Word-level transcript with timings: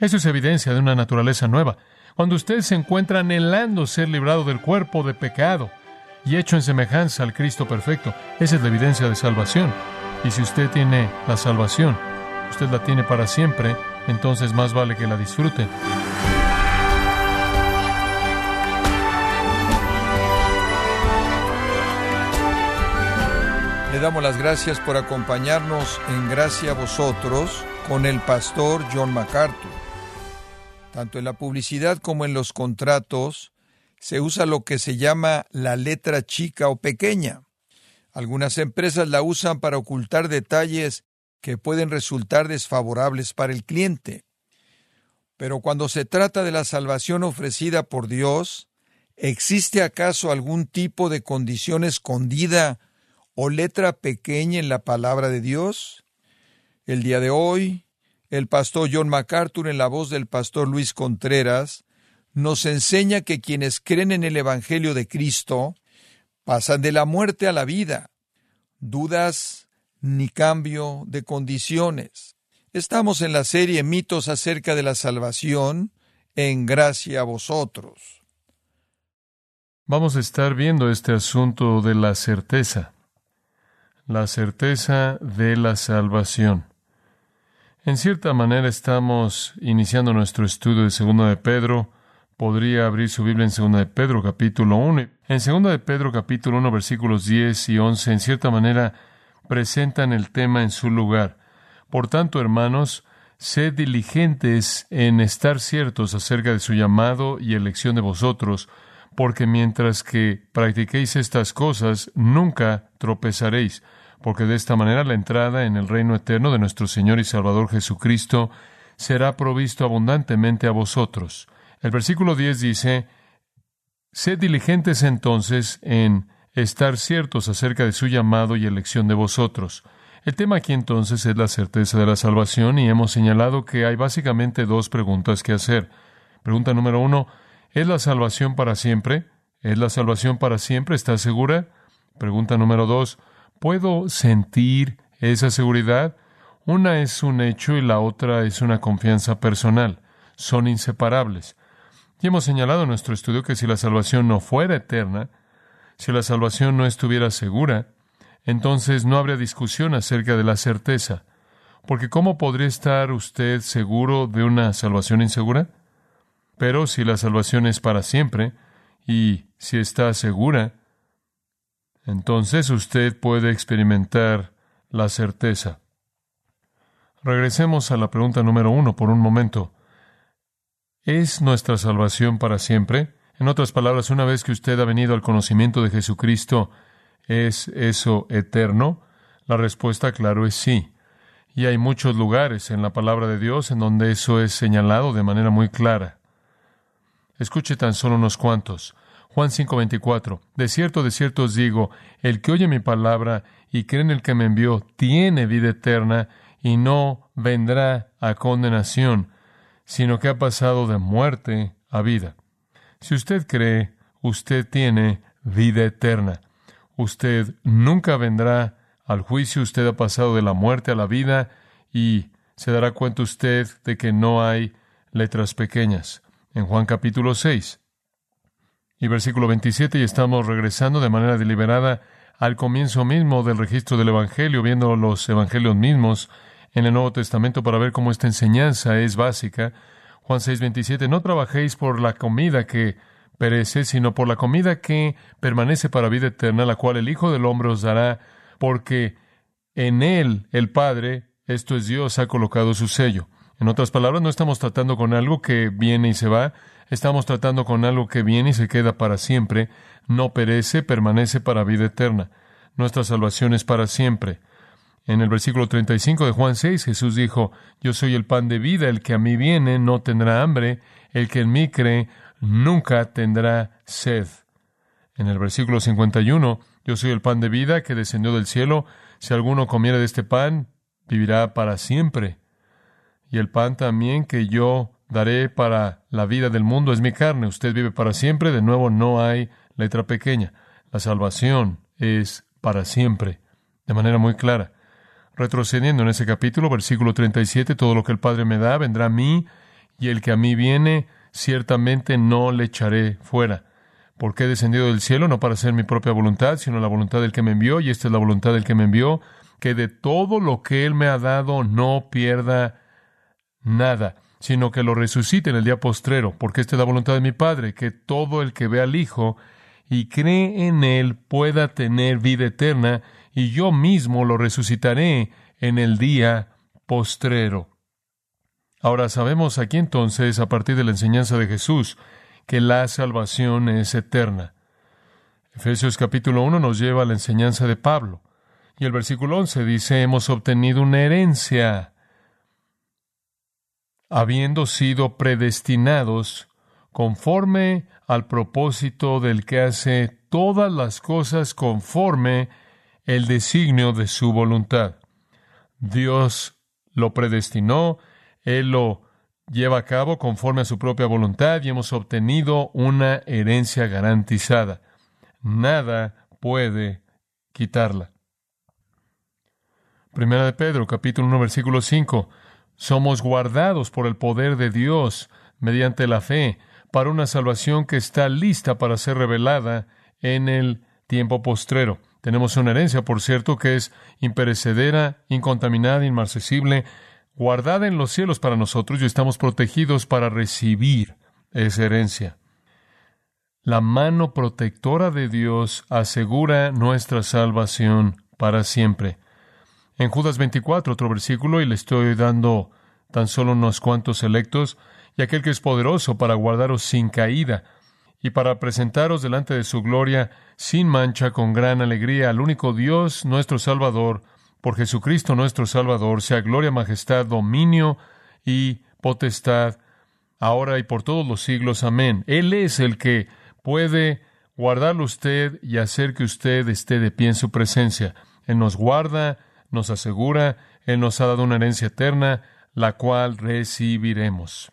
Eso 0.00 0.16
es 0.16 0.24
evidencia 0.24 0.72
de 0.72 0.78
una 0.78 0.94
naturaleza 0.94 1.46
nueva. 1.46 1.76
Cuando 2.16 2.34
usted 2.34 2.62
se 2.62 2.74
encuentra 2.74 3.20
anhelando 3.20 3.86
ser 3.86 4.08
librado 4.08 4.44
del 4.44 4.62
cuerpo 4.62 5.02
de 5.02 5.12
pecado 5.12 5.70
y 6.24 6.36
hecho 6.36 6.56
en 6.56 6.62
semejanza 6.62 7.22
al 7.22 7.34
Cristo 7.34 7.68
perfecto, 7.68 8.14
esa 8.38 8.56
es 8.56 8.62
la 8.62 8.68
evidencia 8.68 9.10
de 9.10 9.14
salvación. 9.14 9.70
Y 10.24 10.30
si 10.30 10.40
usted 10.40 10.70
tiene 10.70 11.10
la 11.28 11.36
salvación, 11.36 11.98
usted 12.50 12.70
la 12.70 12.82
tiene 12.82 13.04
para 13.04 13.26
siempre, 13.26 13.76
entonces 14.08 14.54
más 14.54 14.72
vale 14.72 14.96
que 14.96 15.06
la 15.06 15.18
disfrute. 15.18 15.66
Le 23.92 23.98
damos 23.98 24.22
las 24.22 24.38
gracias 24.38 24.80
por 24.80 24.96
acompañarnos 24.96 26.00
en 26.08 26.30
Gracia 26.30 26.70
a 26.70 26.74
vosotros 26.74 27.64
con 27.86 28.06
el 28.06 28.18
pastor 28.20 28.82
John 28.94 29.12
MacArthur. 29.12 29.89
Tanto 30.92 31.18
en 31.18 31.24
la 31.24 31.34
publicidad 31.34 31.98
como 31.98 32.24
en 32.24 32.34
los 32.34 32.52
contratos 32.52 33.52
se 34.00 34.20
usa 34.20 34.46
lo 34.46 34.64
que 34.64 34.78
se 34.78 34.96
llama 34.96 35.46
la 35.50 35.76
letra 35.76 36.22
chica 36.22 36.68
o 36.68 36.76
pequeña. 36.76 37.42
Algunas 38.12 38.58
empresas 38.58 39.08
la 39.08 39.22
usan 39.22 39.60
para 39.60 39.78
ocultar 39.78 40.28
detalles 40.28 41.04
que 41.40 41.58
pueden 41.58 41.90
resultar 41.90 42.48
desfavorables 42.48 43.34
para 43.34 43.52
el 43.52 43.64
cliente. 43.64 44.24
Pero 45.36 45.60
cuando 45.60 45.88
se 45.88 46.04
trata 46.04 46.42
de 46.42 46.50
la 46.50 46.64
salvación 46.64 47.22
ofrecida 47.22 47.84
por 47.84 48.08
Dios, 48.08 48.68
¿existe 49.16 49.82
acaso 49.82 50.32
algún 50.32 50.66
tipo 50.66 51.08
de 51.08 51.22
condición 51.22 51.84
escondida 51.84 52.78
o 53.34 53.48
letra 53.48 53.92
pequeña 53.92 54.58
en 54.58 54.68
la 54.68 54.80
palabra 54.80 55.28
de 55.28 55.40
Dios? 55.40 56.04
El 56.84 57.02
día 57.02 57.20
de 57.20 57.30
hoy, 57.30 57.86
el 58.30 58.46
pastor 58.46 58.88
John 58.92 59.08
MacArthur, 59.08 59.68
en 59.68 59.78
la 59.78 59.88
voz 59.88 60.08
del 60.10 60.26
pastor 60.26 60.68
Luis 60.68 60.94
Contreras, 60.94 61.84
nos 62.32 62.64
enseña 62.64 63.20
que 63.22 63.40
quienes 63.40 63.80
creen 63.80 64.12
en 64.12 64.24
el 64.24 64.36
Evangelio 64.36 64.94
de 64.94 65.06
Cristo 65.06 65.74
pasan 66.44 66.80
de 66.80 66.92
la 66.92 67.04
muerte 67.04 67.48
a 67.48 67.52
la 67.52 67.64
vida. 67.64 68.10
Dudas 68.78 69.68
ni 70.00 70.28
cambio 70.28 71.02
de 71.06 71.22
condiciones. 71.22 72.36
Estamos 72.72 73.20
en 73.20 73.32
la 73.32 73.44
serie 73.44 73.82
Mitos 73.82 74.28
acerca 74.28 74.74
de 74.74 74.84
la 74.84 74.94
salvación, 74.94 75.92
en 76.36 76.64
gracia 76.64 77.20
a 77.20 77.24
vosotros. 77.24 78.22
Vamos 79.86 80.14
a 80.14 80.20
estar 80.20 80.54
viendo 80.54 80.88
este 80.88 81.12
asunto 81.12 81.82
de 81.82 81.96
la 81.96 82.14
certeza 82.14 82.92
la 84.10 84.26
certeza 84.26 85.18
de 85.20 85.56
la 85.56 85.76
salvación. 85.76 86.64
En 87.90 87.96
cierta 87.96 88.32
manera 88.34 88.68
estamos 88.68 89.52
iniciando 89.60 90.12
nuestro 90.12 90.44
estudio 90.46 90.84
de 90.84 90.92
Segunda 90.92 91.28
de 91.28 91.36
Pedro. 91.36 91.90
Podría 92.36 92.86
abrir 92.86 93.08
su 93.08 93.24
Biblia 93.24 93.42
en 93.42 93.50
Segunda 93.50 93.80
de 93.80 93.86
Pedro 93.86 94.22
capítulo 94.22 94.76
1. 94.76 95.08
En 95.26 95.40
Segunda 95.40 95.70
de 95.70 95.80
Pedro 95.80 96.12
capítulo 96.12 96.58
1 96.58 96.70
versículos 96.70 97.26
10 97.26 97.68
y 97.68 97.80
11 97.80 98.12
en 98.12 98.20
cierta 98.20 98.48
manera 98.52 98.92
presentan 99.48 100.12
el 100.12 100.30
tema 100.30 100.62
en 100.62 100.70
su 100.70 100.88
lugar. 100.88 101.38
Por 101.90 102.06
tanto, 102.06 102.40
hermanos, 102.40 103.04
sed 103.38 103.72
diligentes 103.72 104.86
en 104.90 105.18
estar 105.18 105.58
ciertos 105.58 106.14
acerca 106.14 106.52
de 106.52 106.60
su 106.60 106.74
llamado 106.74 107.38
y 107.40 107.54
elección 107.54 107.96
de 107.96 108.02
vosotros, 108.02 108.68
porque 109.16 109.48
mientras 109.48 110.04
que 110.04 110.40
practiquéis 110.52 111.16
estas 111.16 111.52
cosas, 111.52 112.12
nunca 112.14 112.84
tropezaréis 112.98 113.82
porque 114.22 114.44
de 114.44 114.54
esta 114.54 114.76
manera 114.76 115.04
la 115.04 115.14
entrada 115.14 115.64
en 115.64 115.76
el 115.76 115.88
reino 115.88 116.14
eterno 116.14 116.52
de 116.52 116.58
nuestro 116.58 116.86
Señor 116.86 117.18
y 117.18 117.24
Salvador 117.24 117.68
Jesucristo 117.68 118.50
será 118.96 119.36
provisto 119.36 119.84
abundantemente 119.84 120.66
a 120.66 120.72
vosotros. 120.72 121.48
El 121.80 121.90
versículo 121.90 122.36
10 122.36 122.60
dice, 122.60 123.06
Sed 124.12 124.38
diligentes 124.38 125.02
entonces 125.02 125.78
en 125.82 126.28
estar 126.52 126.98
ciertos 126.98 127.48
acerca 127.48 127.84
de 127.84 127.92
su 127.92 128.08
llamado 128.08 128.56
y 128.56 128.66
elección 128.66 129.08
de 129.08 129.14
vosotros. 129.14 129.84
El 130.24 130.34
tema 130.34 130.56
aquí 130.56 130.74
entonces 130.74 131.24
es 131.24 131.36
la 131.36 131.48
certeza 131.48 131.98
de 131.98 132.06
la 132.06 132.16
salvación 132.16 132.78
y 132.78 132.88
hemos 132.88 133.12
señalado 133.12 133.64
que 133.64 133.86
hay 133.86 133.96
básicamente 133.96 134.66
dos 134.66 134.90
preguntas 134.90 135.42
que 135.42 135.52
hacer. 135.52 135.88
Pregunta 136.42 136.74
número 136.74 137.00
uno, 137.00 137.26
¿es 137.72 137.86
la 137.86 137.98
salvación 137.98 138.54
para 138.54 138.74
siempre? 138.74 139.28
¿Es 139.62 139.78
la 139.78 139.88
salvación 139.88 140.36
para 140.36 140.58
siempre? 140.58 140.96
¿Estás 140.96 141.22
segura? 141.22 141.68
Pregunta 142.18 142.58
número 142.58 142.86
dos, 142.86 143.18
¿Puedo 143.60 144.08
sentir 144.08 144.96
esa 145.20 145.50
seguridad? 145.50 146.16
Una 146.64 147.02
es 147.02 147.22
un 147.22 147.42
hecho 147.42 147.76
y 147.76 147.82
la 147.82 148.00
otra 148.00 148.44
es 148.44 148.62
una 148.62 148.80
confianza 148.80 149.38
personal. 149.38 150.00
Son 150.34 150.66
inseparables. 150.66 151.56
Y 152.22 152.28
hemos 152.28 152.44
señalado 152.44 152.84
en 152.84 152.88
nuestro 152.88 153.12
estudio 153.12 153.42
que 153.42 153.56
si 153.56 153.66
la 153.66 153.76
salvación 153.76 154.28
no 154.28 154.40
fuera 154.40 154.76
eterna, 154.76 155.28
si 155.98 156.10
la 156.10 156.22
salvación 156.22 156.78
no 156.78 156.86
estuviera 156.86 157.30
segura, 157.30 157.88
entonces 158.46 159.04
no 159.04 159.18
habría 159.18 159.36
discusión 159.36 159.92
acerca 159.92 160.38
de 160.38 160.44
la 160.44 160.56
certeza. 160.56 161.24
Porque 161.86 162.08
¿cómo 162.08 162.38
podría 162.38 162.66
estar 162.66 163.12
usted 163.12 163.60
seguro 163.60 164.26
de 164.26 164.42
una 164.42 164.72
salvación 164.72 165.20
insegura? 165.20 165.68
Pero 166.56 166.86
si 166.86 167.04
la 167.04 167.18
salvación 167.18 167.66
es 167.66 167.78
para 167.78 168.02
siempre, 168.02 168.54
y 169.06 169.50
si 169.58 169.76
está 169.76 170.14
segura, 170.14 170.79
entonces 172.06 172.70
usted 172.70 173.18
puede 173.18 173.50
experimentar 173.50 174.52
la 174.88 175.08
certeza. 175.08 175.80
Regresemos 177.22 177.90
a 177.90 177.96
la 177.96 178.10
pregunta 178.10 178.42
número 178.42 178.70
uno 178.70 178.96
por 178.96 179.10
un 179.10 179.20
momento. 179.20 179.72
¿Es 181.02 181.42
nuestra 181.42 181.76
salvación 181.76 182.38
para 182.38 182.58
siempre? 182.58 183.14
En 183.38 183.48
otras 183.48 183.72
palabras, 183.72 184.10
una 184.10 184.24
vez 184.24 184.44
que 184.44 184.52
usted 184.52 184.78
ha 184.80 184.84
venido 184.84 185.14
al 185.14 185.22
conocimiento 185.22 185.82
de 185.82 185.90
Jesucristo, 185.90 186.70
¿es 187.26 187.68
eso 187.68 188.26
eterno? 188.30 189.02
La 189.46 189.56
respuesta, 189.56 190.12
claro, 190.12 190.46
es 190.46 190.54
sí. 190.54 190.94
Y 191.54 191.66
hay 191.66 191.78
muchos 191.78 192.16
lugares 192.16 192.70
en 192.70 192.82
la 192.82 192.92
palabra 192.92 193.26
de 193.26 193.38
Dios 193.38 193.70
en 193.70 193.80
donde 193.80 194.12
eso 194.12 194.40
es 194.40 194.52
señalado 194.52 195.12
de 195.12 195.22
manera 195.22 195.50
muy 195.50 195.68
clara. 195.68 196.18
Escuche 197.38 197.76
tan 197.76 197.94
solo 197.94 198.16
unos 198.16 198.36
cuantos. 198.36 198.94
Juan 199.32 199.50
5:24. 199.50 200.40
De 200.56 200.68
cierto, 200.68 201.02
de 201.02 201.10
cierto 201.10 201.44
os 201.44 201.54
digo, 201.54 201.90
el 202.20 202.40
que 202.40 202.52
oye 202.52 202.66
mi 202.66 202.80
palabra 202.80 203.44
y 203.70 203.84
cree 203.84 204.02
en 204.02 204.10
el 204.10 204.22
que 204.22 204.34
me 204.34 204.44
envió, 204.44 204.84
tiene 204.96 205.46
vida 205.46 205.70
eterna 205.70 206.28
y 206.62 206.76
no 206.76 207.30
vendrá 207.34 208.08
a 208.20 208.34
condenación, 208.34 209.28
sino 209.84 210.18
que 210.18 210.28
ha 210.28 210.38
pasado 210.38 210.86
de 210.86 210.98
muerte 210.98 211.74
a 211.90 212.02
vida. 212.02 212.34
Si 213.00 213.14
usted 213.14 213.46
cree, 213.46 213.94
usted 214.20 214.68
tiene 214.68 215.22
vida 215.42 215.84
eterna. 215.84 216.40
Usted 216.96 217.54
nunca 217.62 218.16
vendrá 218.16 218.78
al 219.06 219.22
juicio, 219.22 219.62
usted 219.62 219.86
ha 219.86 219.96
pasado 219.96 220.36
de 220.36 220.42
la 220.42 220.52
muerte 220.52 220.90
a 220.90 220.94
la 220.94 221.06
vida 221.06 221.50
y 221.92 222.30
se 222.56 222.72
dará 222.72 222.92
cuenta 222.92 223.22
usted 223.22 223.68
de 223.84 223.96
que 223.96 224.12
no 224.12 224.44
hay 224.44 224.74
letras 225.12 225.54
pequeñas. 225.54 226.22
En 226.52 226.66
Juan 226.66 226.84
capítulo 226.84 227.34
6, 227.34 227.79
y 229.00 229.08
versículo 229.08 229.48
27, 229.48 229.98
y 229.98 230.02
estamos 230.02 230.46
regresando 230.46 231.00
de 231.00 231.08
manera 231.08 231.38
deliberada 231.38 232.02
al 232.38 232.54
comienzo 232.54 233.06
mismo 233.06 233.42
del 233.42 233.56
registro 233.56 233.96
del 233.96 234.10
Evangelio, 234.10 234.62
viendo 234.62 234.94
los 234.94 235.26
Evangelios 235.26 235.74
mismos 235.74 236.28
en 236.72 236.84
el 236.84 236.92
Nuevo 236.92 237.10
Testamento 237.10 237.62
para 237.62 237.78
ver 237.78 237.92
cómo 237.92 238.10
esta 238.10 238.26
enseñanza 238.26 239.00
es 239.00 239.16
básica. 239.16 239.72
Juan 240.20 240.40
6, 240.40 240.60
27, 240.60 241.08
no 241.08 241.22
trabajéis 241.22 241.76
por 241.76 241.98
la 241.98 242.12
comida 242.12 242.66
que 242.66 242.98
perece, 243.38 243.86
sino 243.86 244.14
por 244.14 244.28
la 244.28 244.36
comida 244.36 244.82
que 244.82 245.16
permanece 245.40 245.88
para 245.88 246.10
vida 246.10 246.26
eterna, 246.26 246.66
la 246.66 246.76
cual 246.76 246.98
el 246.98 247.08
Hijo 247.08 247.32
del 247.32 247.46
Hombre 247.46 247.70
os 247.70 247.80
dará, 247.80 248.20
porque 248.58 249.16
en 249.74 250.02
él 250.02 250.46
el 250.52 250.70
Padre, 250.70 251.30
esto 251.46 251.74
es 251.74 251.86
Dios, 251.86 252.18
ha 252.18 252.26
colocado 252.26 252.74
su 252.74 252.86
sello. 252.86 253.28
En 253.58 253.68
otras 253.68 253.90
palabras, 253.90 254.20
no 254.20 254.28
estamos 254.28 254.58
tratando 254.58 254.98
con 254.98 255.14
algo 255.14 255.40
que 255.40 255.70
viene 255.70 256.08
y 256.08 256.14
se 256.14 256.28
va, 256.28 256.52
Estamos 256.90 257.24
tratando 257.24 257.64
con 257.64 257.84
algo 257.84 258.08
que 258.08 258.24
viene 258.24 258.50
y 258.50 258.52
se 258.52 258.66
queda 258.66 258.98
para 258.98 259.16
siempre, 259.16 259.68
no 260.08 260.34
perece, 260.34 260.82
permanece 260.82 261.40
para 261.40 261.62
vida 261.62 261.84
eterna. 261.84 262.32
Nuestra 262.74 263.04
salvación 263.04 263.54
es 263.54 263.62
para 263.62 263.86
siempre. 263.86 264.40
En 265.06 265.20
el 265.20 265.28
versículo 265.28 265.68
35 265.68 266.26
de 266.26 266.32
Juan 266.32 266.56
6, 266.56 266.84
Jesús 266.84 267.14
dijo, 267.14 267.52
Yo 267.80 267.92
soy 267.92 268.16
el 268.16 268.26
pan 268.26 268.48
de 268.48 268.58
vida, 268.58 268.88
el 268.88 269.02
que 269.02 269.14
a 269.14 269.18
mí 269.18 269.36
viene 269.36 269.78
no 269.78 270.02
tendrá 270.02 270.42
hambre, 270.42 270.80
el 271.12 271.28
que 271.28 271.40
en 271.40 271.52
mí 271.52 271.68
cree 271.68 272.08
nunca 272.40 273.12
tendrá 273.12 273.80
sed. 273.86 274.26
En 275.14 275.28
el 275.28 275.38
versículo 275.38 275.78
51, 275.78 276.58
Yo 276.84 276.96
soy 276.96 277.12
el 277.12 277.20
pan 277.20 277.38
de 277.38 277.50
vida 277.50 277.84
que 277.84 277.94
descendió 277.94 278.34
del 278.34 278.46
cielo, 278.46 278.84
si 279.20 279.32
alguno 279.32 279.68
comiera 279.68 279.98
de 279.98 280.04
este 280.04 280.24
pan, 280.24 280.66
vivirá 281.06 281.54
para 281.54 281.78
siempre. 281.78 282.38
Y 283.30 283.38
el 283.38 283.48
pan 283.48 283.76
también 283.76 284.24
que 284.24 284.48
yo 284.48 284.90
daré 285.10 285.48
para 285.48 286.04
la 286.08 286.26
vida 286.26 286.48
del 286.48 286.64
mundo 286.64 286.92
es 286.92 287.00
mi 287.00 287.12
carne, 287.12 287.46
usted 287.46 287.74
vive 287.74 287.90
para 287.90 288.12
siempre, 288.12 288.52
de 288.52 288.62
nuevo 288.62 288.90
no 288.90 289.22
hay 289.22 289.50
letra 289.76 290.06
pequeña. 290.06 290.52
La 290.90 291.00
salvación 291.00 291.80
es 291.98 292.46
para 292.60 292.84
siempre, 292.84 293.40
de 293.86 293.94
manera 293.94 294.18
muy 294.18 294.34
clara. 294.34 294.72
Retrocediendo 295.36 296.02
en 296.02 296.08
ese 296.08 296.26
capítulo, 296.26 296.68
versículo 296.68 297.14
37, 297.14 297.74
todo 297.74 297.94
lo 297.94 298.04
que 298.04 298.12
el 298.12 298.18
Padre 298.18 298.44
me 298.44 298.58
da 298.58 298.78
vendrá 298.78 299.06
a 299.06 299.10
mí, 299.10 299.46
y 299.98 300.08
el 300.08 300.20
que 300.20 300.32
a 300.32 300.36
mí 300.36 300.54
viene, 300.54 301.06
ciertamente 301.32 302.18
no 302.18 302.52
le 302.52 302.64
echaré 302.64 303.18
fuera. 303.22 303.64
Porque 304.16 304.44
he 304.44 304.48
descendido 304.48 304.86
del 304.86 305.00
cielo 305.00 305.28
no 305.28 305.40
para 305.40 305.54
hacer 305.54 305.72
mi 305.72 305.82
propia 305.82 306.12
voluntad, 306.12 306.56
sino 306.56 306.80
la 306.80 306.88
voluntad 306.88 307.20
del 307.20 307.32
que 307.32 307.42
me 307.42 307.52
envió, 307.52 307.80
y 307.80 307.90
esta 307.90 308.08
es 308.08 308.12
la 308.12 308.18
voluntad 308.18 308.52
del 308.52 308.64
que 308.64 308.74
me 308.74 308.84
envió, 308.84 309.20
que 309.60 309.74
de 309.74 309.88
todo 309.88 310.40
lo 310.40 310.62
que 310.62 310.86
Él 310.86 310.94
me 310.94 311.06
ha 311.06 311.18
dado 311.18 311.64
no 311.64 312.08
pierda 312.10 312.80
nada, 313.62 314.16
sino 314.40 314.70
que 314.70 314.82
lo 314.82 314.94
resucite 314.94 315.50
en 315.50 315.56
el 315.56 315.64
día 315.64 315.78
postrero, 315.78 316.34
porque 316.36 316.62
esta 316.62 316.74
es 316.74 316.78
la 316.78 316.84
voluntad 316.84 317.14
de 317.14 317.20
mi 317.20 317.32
Padre, 317.32 317.74
que 317.74 317.90
todo 317.90 318.42
el 318.42 318.52
que 318.52 318.68
ve 318.68 318.80
al 318.80 318.96
Hijo 318.96 319.36
y 319.88 320.08
cree 320.08 320.66
en 320.66 320.82
Él 320.82 321.14
pueda 321.14 321.68
tener 321.68 322.18
vida 322.18 322.46
eterna, 322.46 323.02
y 323.32 323.50
yo 323.50 323.70
mismo 323.70 324.24
lo 324.24 324.38
resucitaré 324.38 325.30
en 325.58 325.78
el 325.78 325.98
día 325.98 326.56
postrero. 326.86 327.68
Ahora 328.80 329.10
sabemos 329.10 329.58
aquí 329.58 329.76
entonces, 329.76 330.38
a 330.38 330.48
partir 330.48 330.74
de 330.74 330.84
la 330.84 330.92
enseñanza 330.92 331.36
de 331.36 331.46
Jesús, 331.46 331.98
que 332.46 332.60
la 332.60 332.88
salvación 332.88 333.68
es 333.68 333.94
eterna. 333.94 334.54
Efesios 335.54 335.98
capítulo 335.98 336.42
1 336.42 336.60
nos 336.60 336.78
lleva 336.78 337.02
a 337.02 337.04
la 337.04 337.12
enseñanza 337.12 337.66
de 337.66 337.76
Pablo. 337.76 338.22
Y 338.78 338.86
el 338.86 338.92
versículo 338.92 339.36
11 339.36 339.64
dice, 339.66 340.00
hemos 340.00 340.30
obtenido 340.30 340.80
una 340.80 341.02
herencia, 341.02 341.92
habiendo 344.10 344.66
sido 344.66 345.16
predestinados 345.16 346.48
conforme 346.92 347.88
al 348.08 348.26
propósito 348.26 349.20
del 349.20 349.46
que 349.46 349.60
hace 349.60 350.08
todas 350.28 350.72
las 350.72 351.00
cosas 351.00 351.54
conforme 351.54 352.48
el 353.06 353.26
designio 353.26 353.92
de 353.92 354.08
su 354.08 354.32
voluntad. 354.32 354.96
Dios 355.78 356.60
lo 356.92 357.14
predestinó, 357.14 357.98
Él 358.42 358.72
lo 358.72 359.02
lleva 359.50 359.78
a 359.78 359.84
cabo 359.84 360.18
conforme 360.18 360.62
a 360.62 360.64
su 360.64 360.78
propia 360.78 361.06
voluntad 361.06 361.62
y 361.62 361.68
hemos 361.68 361.92
obtenido 361.92 362.70
una 362.74 363.22
herencia 363.26 363.86
garantizada. 363.86 364.82
Nada 365.40 366.28
puede 366.40 367.02
quitarla. 367.52 368.12
Primera 370.12 370.44
de 370.44 370.52
Pedro, 370.52 370.86
capítulo 370.88 371.28
1, 371.28 371.38
versículo 371.38 371.80
5. 371.80 372.28
Somos 372.80 373.20
guardados 373.20 373.90
por 373.90 374.06
el 374.06 374.16
poder 374.16 374.56
de 374.56 374.70
Dios 374.70 375.28
mediante 375.58 376.06
la 376.06 376.22
fe 376.22 376.58
para 376.90 377.10
una 377.10 377.26
salvación 377.26 377.84
que 377.84 377.98
está 377.98 378.30
lista 378.30 378.78
para 378.78 378.96
ser 378.96 379.18
revelada 379.18 379.86
en 380.22 380.48
el 380.48 380.80
tiempo 381.06 381.42
postrero. 381.42 381.98
Tenemos 382.22 382.56
una 382.56 382.70
herencia, 382.70 383.04
por 383.04 383.20
cierto, 383.20 383.58
que 383.58 383.76
es 383.76 383.92
imperecedera, 384.20 385.18
incontaminada, 385.28 386.06
inmarcesible, 386.06 386.86
guardada 387.34 387.86
en 387.86 387.98
los 387.98 388.12
cielos 388.12 388.38
para 388.38 388.56
nosotros 388.56 389.02
y 389.02 389.04
estamos 389.04 389.36
protegidos 389.36 390.06
para 390.06 390.30
recibir 390.30 391.16
esa 391.50 391.84
herencia. 391.84 392.38
La 393.62 393.82
mano 393.82 394.32
protectora 394.32 395.10
de 395.10 395.28
Dios 395.28 395.84
asegura 395.90 396.72
nuestra 396.72 397.22
salvación 397.24 398.24
para 398.38 398.64
siempre. 398.64 399.18
En 400.00 400.08
Judas 400.08 400.38
24, 400.38 400.94
otro 400.94 401.10
versículo, 401.10 401.60
y 401.60 401.66
le 401.66 401.74
estoy 401.74 402.14
dando 402.14 402.70
tan 403.10 403.28
solo 403.28 403.52
unos 403.52 403.82
cuantos 403.82 404.16
selectos, 404.16 404.78
y 405.18 405.20
aquel 405.20 405.42
que 405.42 405.50
es 405.50 405.60
poderoso 405.60 406.16
para 406.16 406.32
guardaros 406.32 406.82
sin 406.82 407.10
caída 407.10 407.64
y 408.22 408.30
para 408.30 408.58
presentaros 408.60 409.20
delante 409.20 409.52
de 409.52 409.62
su 409.62 409.82
gloria 409.82 410.30
sin 410.56 410.88
mancha 410.88 411.32
con 411.32 411.52
gran 411.52 411.82
alegría 411.82 412.30
al 412.30 412.40
único 412.40 412.72
Dios 412.72 413.26
nuestro 413.26 413.58
Salvador, 413.58 414.22
por 414.62 414.74
Jesucristo 414.74 415.36
nuestro 415.36 415.66
Salvador, 415.66 416.22
sea 416.22 416.40
gloria, 416.40 416.70
majestad, 416.70 417.26
dominio 417.26 417.98
y 418.42 418.80
potestad, 419.02 419.80
ahora 420.38 420.78
y 420.78 420.82
por 420.82 421.02
todos 421.02 421.28
los 421.28 421.42
siglos. 421.42 421.84
Amén. 421.84 422.24
Él 422.26 422.54
es 422.54 422.80
el 422.80 422.96
que 422.96 423.28
puede 423.62 424.22
guardarlo 424.56 425.04
usted 425.04 425.58
y 425.62 425.76
hacer 425.76 426.14
que 426.14 426.24
usted 426.24 426.66
esté 426.70 427.00
de 427.00 427.10
pie 427.10 427.28
en 427.28 427.34
su 427.34 427.50
presencia. 427.50 428.14
Él 428.46 428.58
nos 428.58 428.76
guarda, 428.76 429.36
nos 429.70 429.90
asegura, 429.90 430.56
Él 430.86 431.00
nos 431.00 431.20
ha 431.20 431.26
dado 431.26 431.42
una 431.42 431.56
herencia 431.56 431.88
eterna, 431.88 432.42
la 432.74 432.96
cual 432.96 433.36
recibiremos. 433.38 434.72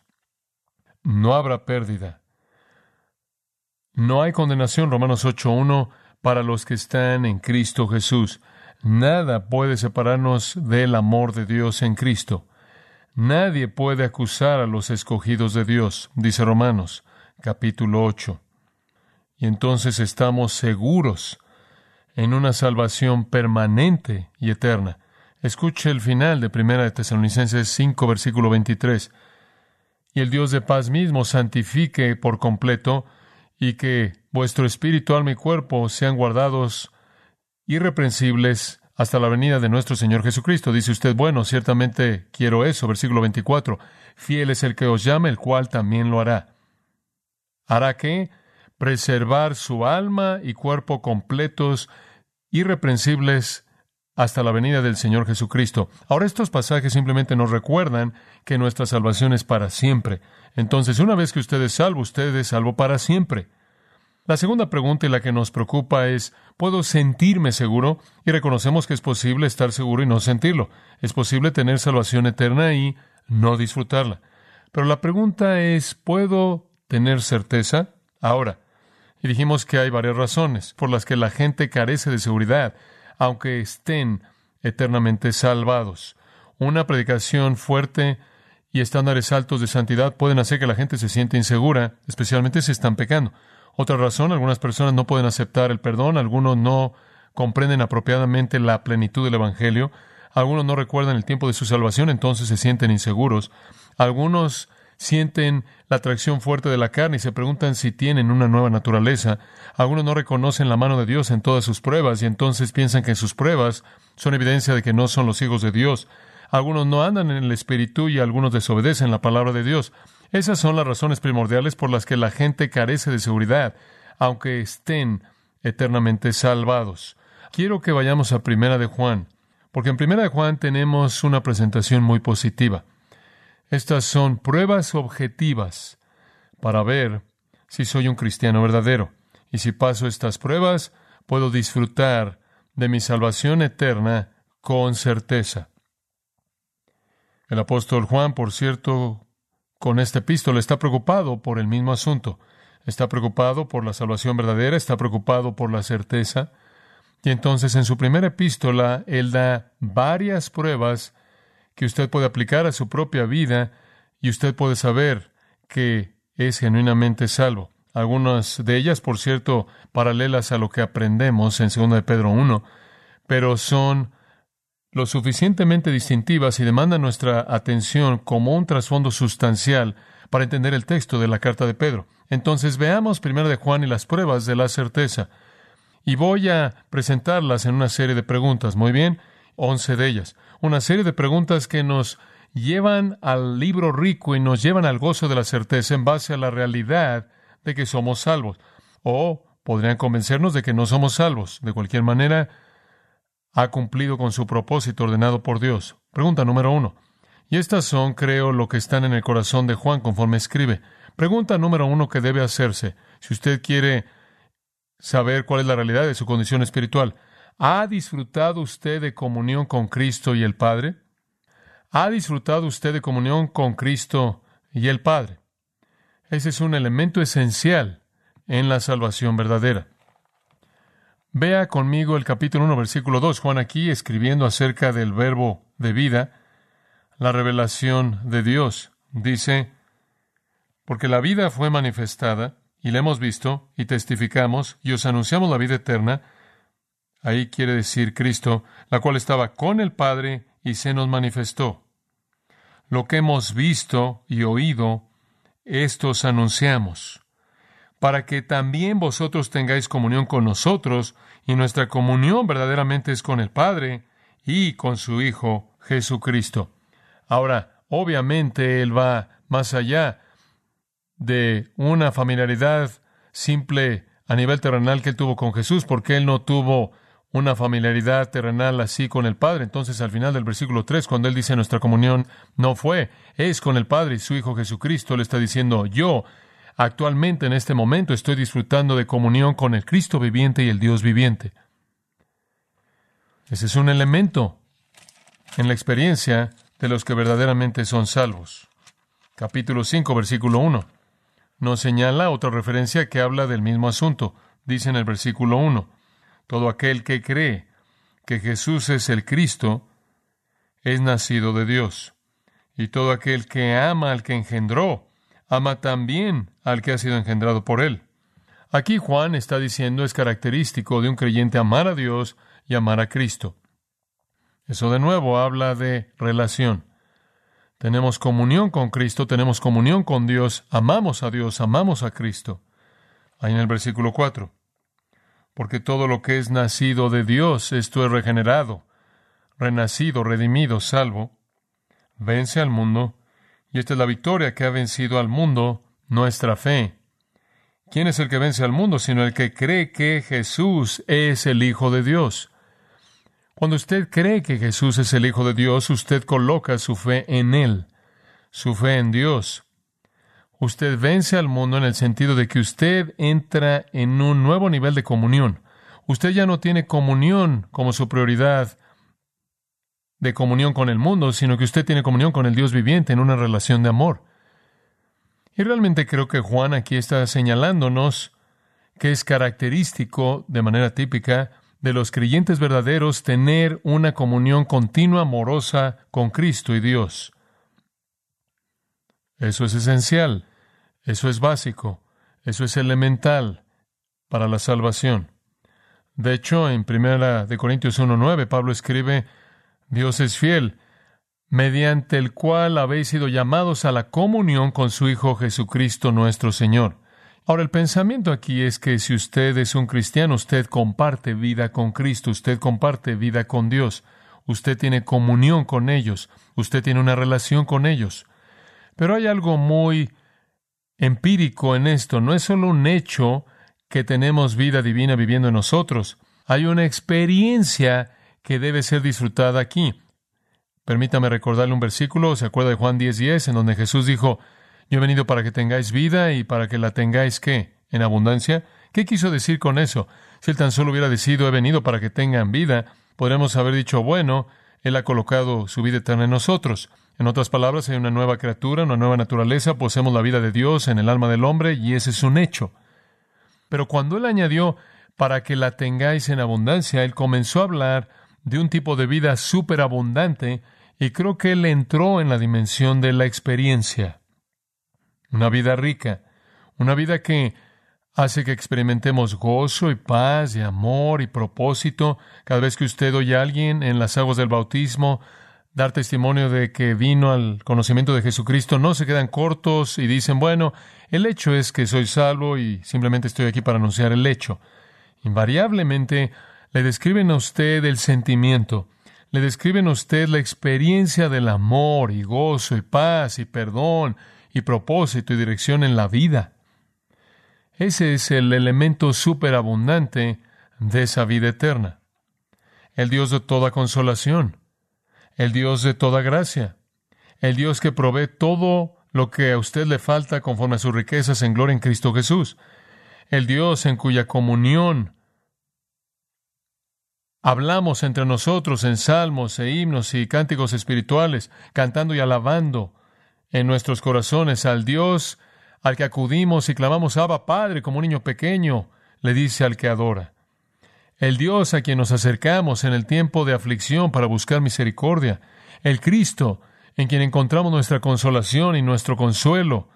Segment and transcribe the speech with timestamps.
[1.03, 2.21] No habrá pérdida.
[3.94, 5.89] No hay condenación, Romanos 8.1,
[6.21, 8.41] para los que están en Cristo Jesús.
[8.83, 12.47] Nada puede separarnos del amor de Dios en Cristo.
[13.15, 17.03] Nadie puede acusar a los escogidos de Dios, dice Romanos
[17.41, 18.39] capítulo 8.
[19.38, 21.38] Y entonces estamos seguros
[22.17, 24.97] en una salvación permanente y eterna.
[25.43, 29.11] Escuche el final de Primera de Tesalonicenses 5, versículo 23.
[30.15, 33.05] Y el Dios de paz mismo santifique por completo
[33.59, 36.91] y que vuestro espíritu, alma y cuerpo sean guardados
[37.67, 40.73] irreprensibles hasta la venida de nuestro Señor Jesucristo.
[40.73, 42.87] Dice usted, bueno, ciertamente quiero eso.
[42.87, 43.77] Versículo 24.
[44.15, 46.55] Fiel es el que os llama, el cual también lo hará.
[47.67, 48.31] ¿Hará qué?
[48.77, 51.89] Preservar su alma y cuerpo completos,
[52.51, 53.65] irreprensibles
[54.15, 55.89] hasta la venida del Señor Jesucristo.
[56.07, 58.13] Ahora estos pasajes simplemente nos recuerdan
[58.45, 60.21] que nuestra salvación es para siempre.
[60.56, 63.47] Entonces, una vez que usted es salvo, usted es salvo para siempre.
[64.25, 68.00] La segunda pregunta y la que nos preocupa es, ¿puedo sentirme seguro?
[68.25, 70.69] Y reconocemos que es posible estar seguro y no sentirlo.
[71.00, 72.97] Es posible tener salvación eterna y
[73.27, 74.19] no disfrutarla.
[74.71, 77.91] Pero la pregunta es, ¿puedo tener certeza?
[78.19, 78.60] Ahora,
[79.21, 82.75] y dijimos que hay varias razones por las que la gente carece de seguridad
[83.17, 84.24] aunque estén
[84.63, 86.15] eternamente salvados.
[86.59, 88.17] Una predicación fuerte
[88.71, 92.71] y estándares altos de santidad pueden hacer que la gente se sienta insegura, especialmente si
[92.71, 93.31] están pecando.
[93.75, 96.93] Otra razón, algunas personas no pueden aceptar el perdón, algunos no
[97.33, 99.91] comprenden apropiadamente la plenitud del Evangelio,
[100.31, 103.51] algunos no recuerdan el tiempo de su salvación, entonces se sienten inseguros.
[103.97, 108.70] Algunos sienten la atracción fuerte de la carne y se preguntan si tienen una nueva
[108.70, 109.39] naturaleza.
[109.75, 113.16] Algunos no reconocen la mano de Dios en todas sus pruebas y entonces piensan que
[113.16, 113.84] sus pruebas
[114.16, 116.08] son evidencia de que no son los hijos de Dios.
[116.50, 119.94] Algunos no andan en el Espíritu y algunos desobedecen la palabra de Dios.
[120.32, 123.75] Esas son las razones primordiales por las que la gente carece de seguridad,
[124.18, 125.24] aunque estén
[125.63, 127.18] eternamente salvados.
[127.51, 129.27] Quiero que vayamos a Primera de Juan,
[129.72, 132.84] porque en Primera de Juan tenemos una presentación muy positiva.
[133.69, 136.00] Estas son pruebas objetivas
[136.62, 137.24] para ver
[137.67, 139.12] si soy un cristiano verdadero.
[139.51, 140.93] Y si paso estas pruebas,
[141.25, 142.39] puedo disfrutar
[142.75, 145.69] de mi salvación eterna con certeza.
[147.50, 149.27] El apóstol Juan, por cierto,
[149.79, 152.39] con este epístola está preocupado por el mismo asunto.
[152.86, 156.51] Está preocupado por la salvación verdadera, está preocupado por la certeza.
[157.24, 161.13] Y entonces en su primera epístola él da varias pruebas
[161.77, 163.72] que usted puede aplicar a su propia vida
[164.19, 165.31] y usted puede saber
[165.69, 167.72] que es genuinamente salvo.
[167.93, 172.63] Algunas de ellas, por cierto, paralelas a lo que aprendemos en 2 de Pedro 1,
[173.27, 174.12] pero son
[174.91, 179.96] lo suficientemente distintivas y demandan nuestra atención como un trasfondo sustancial
[180.31, 182.07] para entender el texto de la carta de Pedro.
[182.29, 185.29] Entonces veamos primero de Juan y las pruebas de la certeza.
[186.03, 188.75] Y voy a presentarlas en una serie de preguntas.
[188.75, 189.19] Muy bien,
[189.55, 190.36] once de ellas.
[190.61, 192.19] Una serie de preguntas que nos
[192.53, 196.37] llevan al libro rico y nos llevan al gozo de la certeza en base a
[196.37, 197.27] la realidad
[197.63, 198.59] de que somos salvos.
[199.03, 201.59] O podrían convencernos de que no somos salvos.
[201.61, 202.49] De cualquier manera,
[203.53, 205.97] ha cumplido con su propósito ordenado por Dios.
[206.11, 206.95] Pregunta número uno.
[207.49, 210.81] Y estas son, creo, lo que están en el corazón de Juan conforme escribe.
[211.15, 212.95] Pregunta número uno que debe hacerse.
[213.19, 214.05] Si usted quiere
[214.99, 217.15] saber cuál es la realidad de su condición espiritual,
[217.57, 220.95] ¿ha disfrutado usted de comunión con Cristo y el Padre?
[221.91, 225.39] ¿Ha disfrutado usted de comunión con Cristo y el Padre?
[226.29, 228.03] Ese es un elemento esencial
[228.47, 229.87] en la salvación verdadera.
[231.31, 233.39] Vea conmigo el capítulo 1, versículo 2.
[233.39, 236.41] Juan aquí escribiendo acerca del verbo de vida,
[237.17, 238.91] la revelación de Dios.
[239.11, 239.71] Dice,
[240.85, 245.57] porque la vida fue manifestada, y la hemos visto, y testificamos, y os anunciamos la
[245.57, 246.21] vida eterna.
[247.21, 251.83] Ahí quiere decir Cristo, la cual estaba con el Padre y se nos manifestó.
[252.89, 255.09] Lo que hemos visto y oído,
[255.65, 257.25] esto os anunciamos,
[258.00, 263.50] para que también vosotros tengáis comunión con nosotros, y nuestra comunión verdaderamente es con el
[263.50, 264.05] Padre
[264.45, 266.71] y con su Hijo Jesucristo.
[267.27, 270.21] Ahora, obviamente, Él va más allá
[271.17, 272.91] de una familiaridad
[273.31, 276.91] simple a nivel terrenal que Él tuvo con Jesús, porque Él no tuvo
[277.31, 279.65] una familiaridad terrenal así con el Padre.
[279.65, 283.77] Entonces, al final del versículo 3, cuando Él dice nuestra comunión no fue, es con
[283.77, 286.24] el Padre y su Hijo Jesucristo, le está diciendo, yo
[286.77, 291.01] actualmente en este momento estoy disfrutando de comunión con el Cristo viviente y el Dios
[291.01, 291.53] viviente.
[293.50, 294.60] Ese es un elemento
[295.57, 298.67] en la experiencia de los que verdaderamente son salvos.
[299.36, 300.86] Capítulo 5, versículo 1.
[301.60, 304.36] Nos señala otra referencia que habla del mismo asunto.
[304.65, 305.88] Dice en el versículo 1,
[306.48, 307.68] todo aquel que cree
[308.25, 309.88] que Jesús es el Cristo
[310.82, 312.13] es nacido de Dios.
[312.75, 315.10] Y todo aquel que ama al que engendró,
[315.48, 318.04] ama también al que ha sido engendrado por él.
[318.70, 323.10] Aquí Juan está diciendo es característico de un creyente amar a Dios y amar a
[323.10, 323.56] Cristo.
[324.68, 326.86] Eso de nuevo habla de relación.
[327.77, 332.62] Tenemos comunión con Cristo, tenemos comunión con Dios, amamos a Dios, amamos a Cristo.
[333.39, 334.56] Ahí en el versículo 4
[335.57, 338.85] porque todo lo que es nacido de Dios, esto es regenerado,
[339.57, 341.35] renacido, redimido, salvo,
[342.15, 343.17] vence al mundo,
[343.71, 346.99] y esta es la victoria que ha vencido al mundo, nuestra fe.
[347.89, 351.63] ¿Quién es el que vence al mundo sino el que cree que Jesús es el
[351.63, 352.51] Hijo de Dios?
[353.55, 357.55] Cuando usted cree que Jesús es el Hijo de Dios, usted coloca su fe en
[357.55, 357.87] Él,
[358.51, 359.66] su fe en Dios.
[360.59, 364.95] Usted vence al mundo en el sentido de que usted entra en un nuevo nivel
[364.95, 365.59] de comunión.
[366.07, 368.77] Usted ya no tiene comunión como su prioridad
[370.19, 373.19] de comunión con el mundo, sino que usted tiene comunión con el Dios viviente en
[373.19, 374.23] una relación de amor.
[375.55, 378.31] Y realmente creo que Juan aquí está señalándonos
[378.99, 385.97] que es característico, de manera típica, de los creyentes verdaderos tener una comunión continua, amorosa
[386.09, 387.31] con Cristo y Dios.
[389.38, 390.46] Eso es esencial,
[391.03, 392.01] eso es básico,
[392.44, 393.63] eso es elemental
[394.29, 395.32] para la salvación.
[396.15, 399.25] De hecho, en primera de Corintios 1:9 Pablo escribe,
[399.89, 400.79] Dios es fiel,
[401.50, 406.98] mediante el cual habéis sido llamados a la comunión con su Hijo Jesucristo nuestro Señor.
[407.46, 411.94] Ahora, el pensamiento aquí es que si usted es un cristiano, usted comparte vida con
[411.94, 414.03] Cristo, usted comparte vida con Dios,
[414.46, 418.25] usted tiene comunión con ellos, usted tiene una relación con ellos.
[418.98, 420.10] Pero hay algo muy
[420.98, 422.20] empírico en esto.
[422.20, 423.46] No es solo un hecho
[423.88, 426.18] que tenemos vida divina viviendo en nosotros.
[426.46, 428.12] Hay una experiencia
[428.42, 430.01] que debe ser disfrutada aquí.
[430.84, 434.39] Permítame recordarle un versículo, ¿se acuerda de Juan 10:10, 10, en donde Jesús dijo,
[434.89, 437.75] yo he venido para que tengáis vida y para que la tengáis qué?
[437.89, 438.63] En abundancia.
[438.94, 440.08] ¿Qué quiso decir con eso?
[440.39, 442.86] Si él tan solo hubiera decidido, he venido para que tengan vida,
[443.16, 444.48] podríamos haber dicho, bueno,
[444.82, 446.89] él ha colocado su vida eterna en nosotros.
[447.19, 450.88] En otras palabras, hay una nueva criatura, una nueva naturaleza, poseemos la vida de Dios
[450.88, 452.71] en el alma del hombre y ese es un hecho.
[453.69, 454.77] Pero cuando Él añadió,
[455.15, 458.09] para que la tengáis en abundancia, Él comenzó a hablar
[458.43, 460.62] de un tipo de vida superabundante
[461.00, 464.21] Y creo que Él entró en la dimensión de la experiencia.
[465.31, 466.21] Una vida rica,
[466.77, 467.53] una vida que
[468.15, 472.17] hace que experimentemos gozo y paz y amor y propósito.
[472.45, 475.21] Cada vez que usted oye a alguien en las aguas del bautismo
[475.77, 480.39] dar testimonio de que vino al conocimiento de Jesucristo, no se quedan cortos y dicen,
[480.39, 480.74] bueno,
[481.10, 484.60] el hecho es que soy salvo y simplemente estoy aquí para anunciar el hecho.
[485.24, 486.31] Invariablemente
[486.72, 488.89] le describen a usted el sentimiento,
[489.29, 494.17] le describen a usted la experiencia del amor y gozo y paz y perdón
[494.51, 496.53] y propósito y dirección en la vida.
[497.77, 500.39] Ese es el elemento superabundante
[500.79, 502.00] de esa vida eterna.
[502.96, 504.57] El Dios de toda consolación,
[505.38, 506.75] el Dios de toda gracia,
[507.39, 511.44] el Dios que provee todo lo que a usted le falta conforme a sus riquezas
[511.44, 512.58] en gloria en Cristo Jesús,
[513.29, 515.13] el Dios en cuya comunión
[517.44, 522.94] hablamos entre nosotros en salmos e himnos y cánticos espirituales, cantando y alabando
[523.51, 525.38] en nuestros corazones al Dios
[525.82, 528.89] al que acudimos y clamamos Abba Padre como un niño pequeño,
[529.22, 530.34] le dice al que adora.
[531.17, 535.41] El Dios a quien nos acercamos en el tiempo de aflicción para buscar misericordia.
[535.81, 536.62] El Cristo
[536.95, 539.89] en quien encontramos nuestra consolación y nuestro consuelo.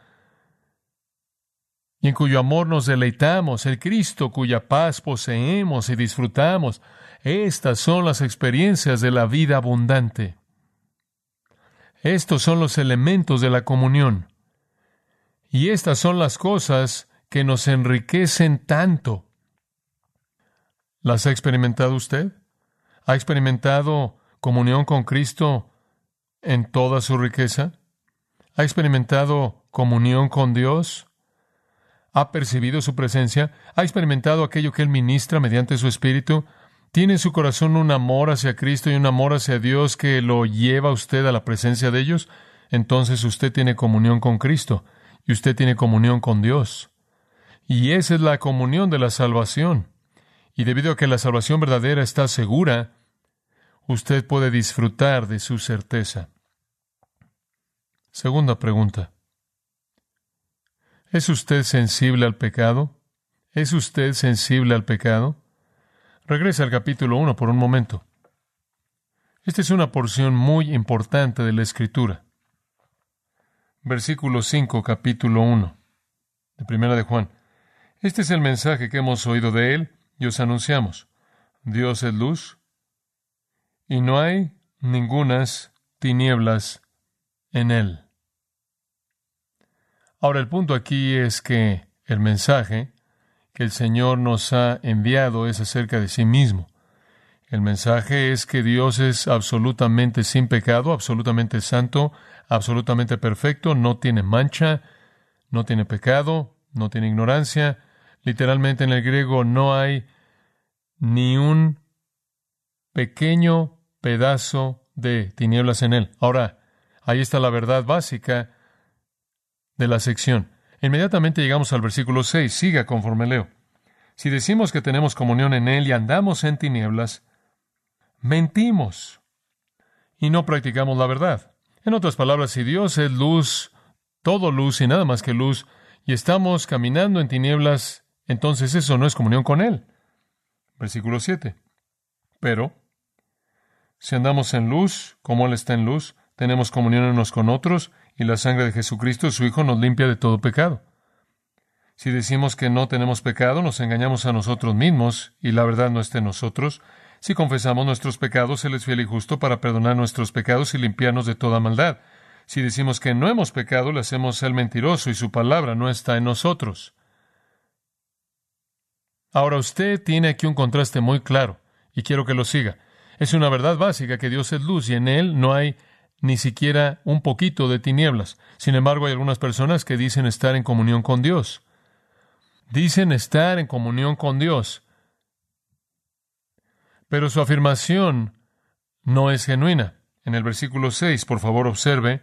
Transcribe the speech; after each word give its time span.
Y 2.00 2.08
en 2.08 2.16
cuyo 2.16 2.40
amor 2.40 2.68
nos 2.68 2.88
deleitamos. 2.88 3.68
El 3.68 3.78
Cristo 3.78 4.32
cuya 4.32 4.68
paz 4.68 5.02
poseemos 5.02 5.90
y 5.90 5.96
disfrutamos. 5.96 6.82
Estas 7.24 7.80
son 7.80 8.04
las 8.06 8.22
experiencias 8.22 9.02
de 9.02 9.12
la 9.12 9.28
vida 9.28 9.58
abundante. 9.58 10.38
Estos 12.02 12.42
son 12.42 12.60
los 12.60 12.80
elementos 12.80 13.42
de 13.42 13.52
la 13.52 13.64
comunión. 13.64 14.32
Y 15.50 15.70
estas 15.70 16.00
son 16.00 16.18
las 16.18 16.40
cosas 16.40 17.10
que 17.30 17.44
nos 17.44 17.68
enriquecen 17.68 18.66
tanto. 18.66 19.31
¿Las 21.04 21.26
ha 21.26 21.32
experimentado 21.32 21.96
usted? 21.96 22.32
¿Ha 23.08 23.16
experimentado 23.16 24.20
comunión 24.40 24.86
con 24.86 25.04
Cristo 25.04 25.68
en 26.44 26.72
toda 26.72 27.02
su 27.02 27.18
riqueza? 27.18 27.74
¿Ha 28.56 28.64
experimentado 28.64 29.66
comunión 29.72 30.30
con 30.30 30.54
Dios? 30.54 31.08
¿Ha 32.14 32.32
percibido 32.32 32.82
su 32.82 32.94
presencia? 32.94 33.52
¿Ha 33.76 33.82
experimentado 33.82 34.44
aquello 34.44 34.72
que 34.72 34.84
Él 34.84 34.90
ministra 34.90 35.40
mediante 35.40 35.78
su 35.78 35.88
Espíritu? 35.88 36.46
¿Tiene 36.92 37.14
en 37.14 37.20
su 37.20 37.32
corazón 37.32 37.78
un 37.78 37.90
amor 37.90 38.30
hacia 38.30 38.56
Cristo 38.56 38.92
y 38.92 38.96
un 38.96 39.08
amor 39.08 39.34
hacia 39.34 39.58
Dios 39.58 39.98
que 39.98 40.22
lo 40.22 40.46
lleva 40.46 40.90
a 40.90 40.94
usted 40.94 41.26
a 41.26 41.32
la 41.32 41.46
presencia 41.46 41.90
de 41.90 42.00
ellos? 42.00 42.30
Entonces 42.70 43.24
usted 43.24 43.52
tiene 43.52 43.76
comunión 43.76 44.20
con 44.20 44.38
Cristo 44.38 44.84
y 45.26 45.32
usted 45.32 45.56
tiene 45.56 45.76
comunión 45.76 46.20
con 46.20 46.44
Dios. 46.44 46.92
Y 47.66 47.94
esa 47.94 48.14
es 48.16 48.22
la 48.22 48.38
comunión 48.38 48.92
de 48.92 49.00
la 49.00 49.10
salvación. 49.10 49.88
Y 50.54 50.64
debido 50.64 50.92
a 50.92 50.98
que 50.98 51.08
la 51.08 51.18
salvación 51.18 51.60
verdadera 51.60 52.04
está 52.04 52.28
segura, 52.28 52.98
usted 53.88 54.26
puede 54.26 54.52
disfrutar 54.52 55.28
de 55.28 55.40
su 55.40 55.58
certeza. 55.58 56.30
Segunda 58.12 58.60
pregunta. 58.60 59.12
¿Es 61.12 61.30
usted 61.30 61.64
sensible 61.64 62.26
al 62.26 62.36
pecado? 62.36 62.98
¿Es 63.54 63.74
usted 63.74 64.14
sensible 64.14 64.76
al 64.76 64.86
pecado? 64.86 65.36
Regresa 66.26 66.64
al 66.64 66.72
capítulo 66.72 67.18
1 67.18 67.36
por 67.36 67.50
un 67.50 67.58
momento. 67.58 68.06
Esta 69.44 69.62
es 69.62 69.72
una 69.72 69.92
porción 69.92 70.36
muy 70.36 70.74
importante 70.74 71.44
de 71.44 71.52
la 71.52 71.64
Escritura. 71.64 72.26
Versículo 73.82 74.42
5, 74.42 74.84
capítulo 74.84 75.42
1, 75.42 75.78
de 76.58 76.66
Primera 76.66 76.96
de 76.96 77.04
Juan. 77.04 77.30
Este 78.00 78.22
es 78.22 78.30
el 78.30 78.40
mensaje 78.40 78.90
que 78.90 78.98
hemos 78.98 79.26
oído 79.26 79.52
de 79.52 79.74
él 79.74 80.01
y 80.22 80.28
os 80.28 80.40
anunciamos. 80.40 81.08
Dios 81.64 82.04
es 82.04 82.14
luz 82.14 82.60
y 83.88 84.02
no 84.02 84.20
hay 84.20 84.52
ningunas 84.80 85.74
tinieblas 85.98 86.84
en 87.52 87.72
él. 87.72 88.02
Ahora 90.20 90.40
el 90.40 90.48
punto 90.48 90.76
aquí 90.76 91.16
es 91.16 91.42
que 91.42 91.88
el 92.06 92.20
mensaje 92.20 92.94
que 93.52 93.64
el 93.64 93.72
Señor 93.72 94.20
nos 94.20 94.54
ha 94.54 94.80
enviado 94.84 95.48
es 95.48 95.60
acerca 95.60 96.00
de 96.00 96.08
sí 96.08 96.24
mismo. 96.24 96.68
El 97.48 97.62
mensaje 97.62 98.32
es 98.32 98.46
que 98.46 98.62
Dios 98.62 99.00
es 99.00 99.28
absolutamente 99.28 100.24
sin 100.24 100.48
pecado, 100.48 100.94
absolutamente 100.94 101.62
santo, 101.62 102.12
absolutamente 102.48 103.18
perfecto, 103.18 103.74
no 103.74 103.98
tiene 103.98 104.22
mancha, 104.22 104.84
no 105.50 105.66
tiene 105.66 105.86
pecado, 105.86 106.56
no 106.74 106.92
tiene 106.92 107.08
ignorancia. 107.08 107.80
Literalmente 108.24 108.84
en 108.84 108.92
el 108.92 109.02
griego 109.02 109.44
no 109.44 109.76
hay 109.76 110.06
ni 111.00 111.38
un 111.38 111.80
pequeño 112.94 113.80
pedazo 114.02 114.88
de 114.96 115.32
tinieblas 115.36 115.82
en 115.82 115.94
él. 115.94 116.12
Ahora, 116.20 116.60
ahí 117.04 117.20
está 117.20 117.40
la 117.40 117.50
verdad 117.50 117.84
básica 117.84 118.52
de 119.78 119.88
la 119.88 120.00
sección. 120.00 120.52
Inmediatamente 120.82 121.42
llegamos 121.42 121.74
al 121.74 121.82
versículo 121.82 122.24
6. 122.24 122.54
Siga 122.54 122.86
conforme 122.86 123.28
leo. 123.28 123.48
Si 124.16 124.30
decimos 124.30 124.72
que 124.72 124.82
tenemos 124.82 125.16
comunión 125.16 125.54
en 125.54 125.68
Él 125.68 125.88
y 125.88 125.92
andamos 125.92 126.44
en 126.44 126.58
tinieblas, 126.58 127.24
mentimos 128.20 129.22
y 130.18 130.30
no 130.30 130.46
practicamos 130.46 130.98
la 130.98 131.08
verdad. 131.08 131.56
En 131.84 131.94
otras 131.94 132.16
palabras, 132.16 132.52
si 132.52 132.64
Dios 132.64 132.98
es 132.98 133.12
luz, 133.12 133.72
todo 134.22 134.52
luz 134.52 134.82
y 134.82 134.88
nada 134.88 135.06
más 135.06 135.24
que 135.24 135.34
luz, 135.34 135.66
y 136.06 136.14
estamos 136.14 136.68
caminando 136.68 137.20
en 137.20 137.28
tinieblas, 137.28 138.01
entonces 138.28 138.76
eso 138.76 138.98
no 138.98 139.06
es 139.06 139.16
comunión 139.16 139.44
con 139.44 139.62
Él. 139.62 139.86
Versículo 140.80 141.20
7. 141.20 141.56
Pero, 142.40 142.74
si 144.00 144.16
andamos 144.16 144.54
en 144.54 144.70
luz, 144.70 145.18
como 145.22 145.46
Él 145.46 145.54
está 145.54 145.74
en 145.74 145.86
luz, 145.86 146.16
tenemos 146.36 146.72
comunión 146.72 147.04
unos 147.04 147.32
con 147.32 147.50
otros, 147.50 147.92
y 148.16 148.24
la 148.24 148.38
sangre 148.38 148.66
de 148.66 148.72
Jesucristo, 148.72 149.30
su 149.32 149.46
Hijo, 149.46 149.64
nos 149.64 149.80
limpia 149.80 150.08
de 150.08 150.16
todo 150.16 150.40
pecado. 150.40 150.82
Si 151.96 152.10
decimos 152.10 152.56
que 152.56 152.72
no 152.72 152.88
tenemos 152.88 153.22
pecado, 153.22 153.62
nos 153.62 153.80
engañamos 153.80 154.26
a 154.26 154.34
nosotros 154.34 154.74
mismos, 154.74 155.34
y 155.40 155.52
la 155.52 155.64
verdad 155.64 155.92
no 155.92 156.00
está 156.00 156.18
en 156.18 156.24
nosotros. 156.24 156.82
Si 157.20 157.36
confesamos 157.36 157.86
nuestros 157.86 158.18
pecados, 158.18 158.66
Él 158.66 158.74
es 158.74 158.86
fiel 158.86 159.02
y 159.02 159.06
justo 159.06 159.38
para 159.38 159.62
perdonar 159.62 159.96
nuestros 159.96 160.32
pecados 160.32 160.74
y 160.74 160.80
limpiarnos 160.80 161.28
de 161.28 161.36
toda 161.36 161.60
maldad. 161.60 162.00
Si 162.48 162.64
decimos 162.64 163.00
que 163.00 163.14
no 163.14 163.28
hemos 163.28 163.52
pecado, 163.52 163.92
le 163.92 164.00
hacemos 164.00 164.42
el 164.42 164.56
mentiroso 164.56 165.12
y 165.12 165.14
su 165.14 165.30
palabra 165.30 165.76
no 165.76 165.90
está 165.90 166.18
en 166.18 166.24
nosotros. 166.24 166.96
Ahora 169.32 169.58
usted 169.58 170.02
tiene 170.04 170.30
aquí 170.30 170.46
un 170.46 170.54
contraste 170.54 171.00
muy 171.02 171.22
claro, 171.22 171.60
y 171.94 172.04
quiero 172.04 172.26
que 172.26 172.34
lo 172.34 172.46
siga. 172.46 172.78
Es 173.20 173.34
una 173.34 173.50
verdad 173.50 173.78
básica 173.78 174.18
que 174.18 174.30
Dios 174.30 174.52
es 174.52 174.62
luz 174.62 174.90
y 174.90 174.96
en 174.96 175.08
Él 175.08 175.40
no 175.40 175.54
hay 175.54 175.76
ni 176.22 176.38
siquiera 176.38 177.02
un 177.04 177.22
poquito 177.22 177.68
de 177.68 177.80
tinieblas. 177.80 178.38
Sin 178.58 178.76
embargo, 178.76 179.06
hay 179.06 179.14
algunas 179.14 179.40
personas 179.40 179.86
que 179.86 179.98
dicen 179.98 180.26
estar 180.26 180.56
en 180.56 180.64
comunión 180.64 181.02
con 181.02 181.22
Dios. 181.22 181.62
Dicen 182.70 183.12
estar 183.12 183.60
en 183.60 183.68
comunión 183.68 184.16
con 184.16 184.40
Dios. 184.40 184.84
Pero 187.10 187.30
su 187.30 187.42
afirmación 187.42 188.38
no 189.04 189.32
es 189.32 189.46
genuina. 189.46 190.00
En 190.24 190.36
el 190.36 190.44
versículo 190.44 190.92
6, 190.92 191.26
por 191.26 191.40
favor, 191.40 191.68
observe, 191.68 192.22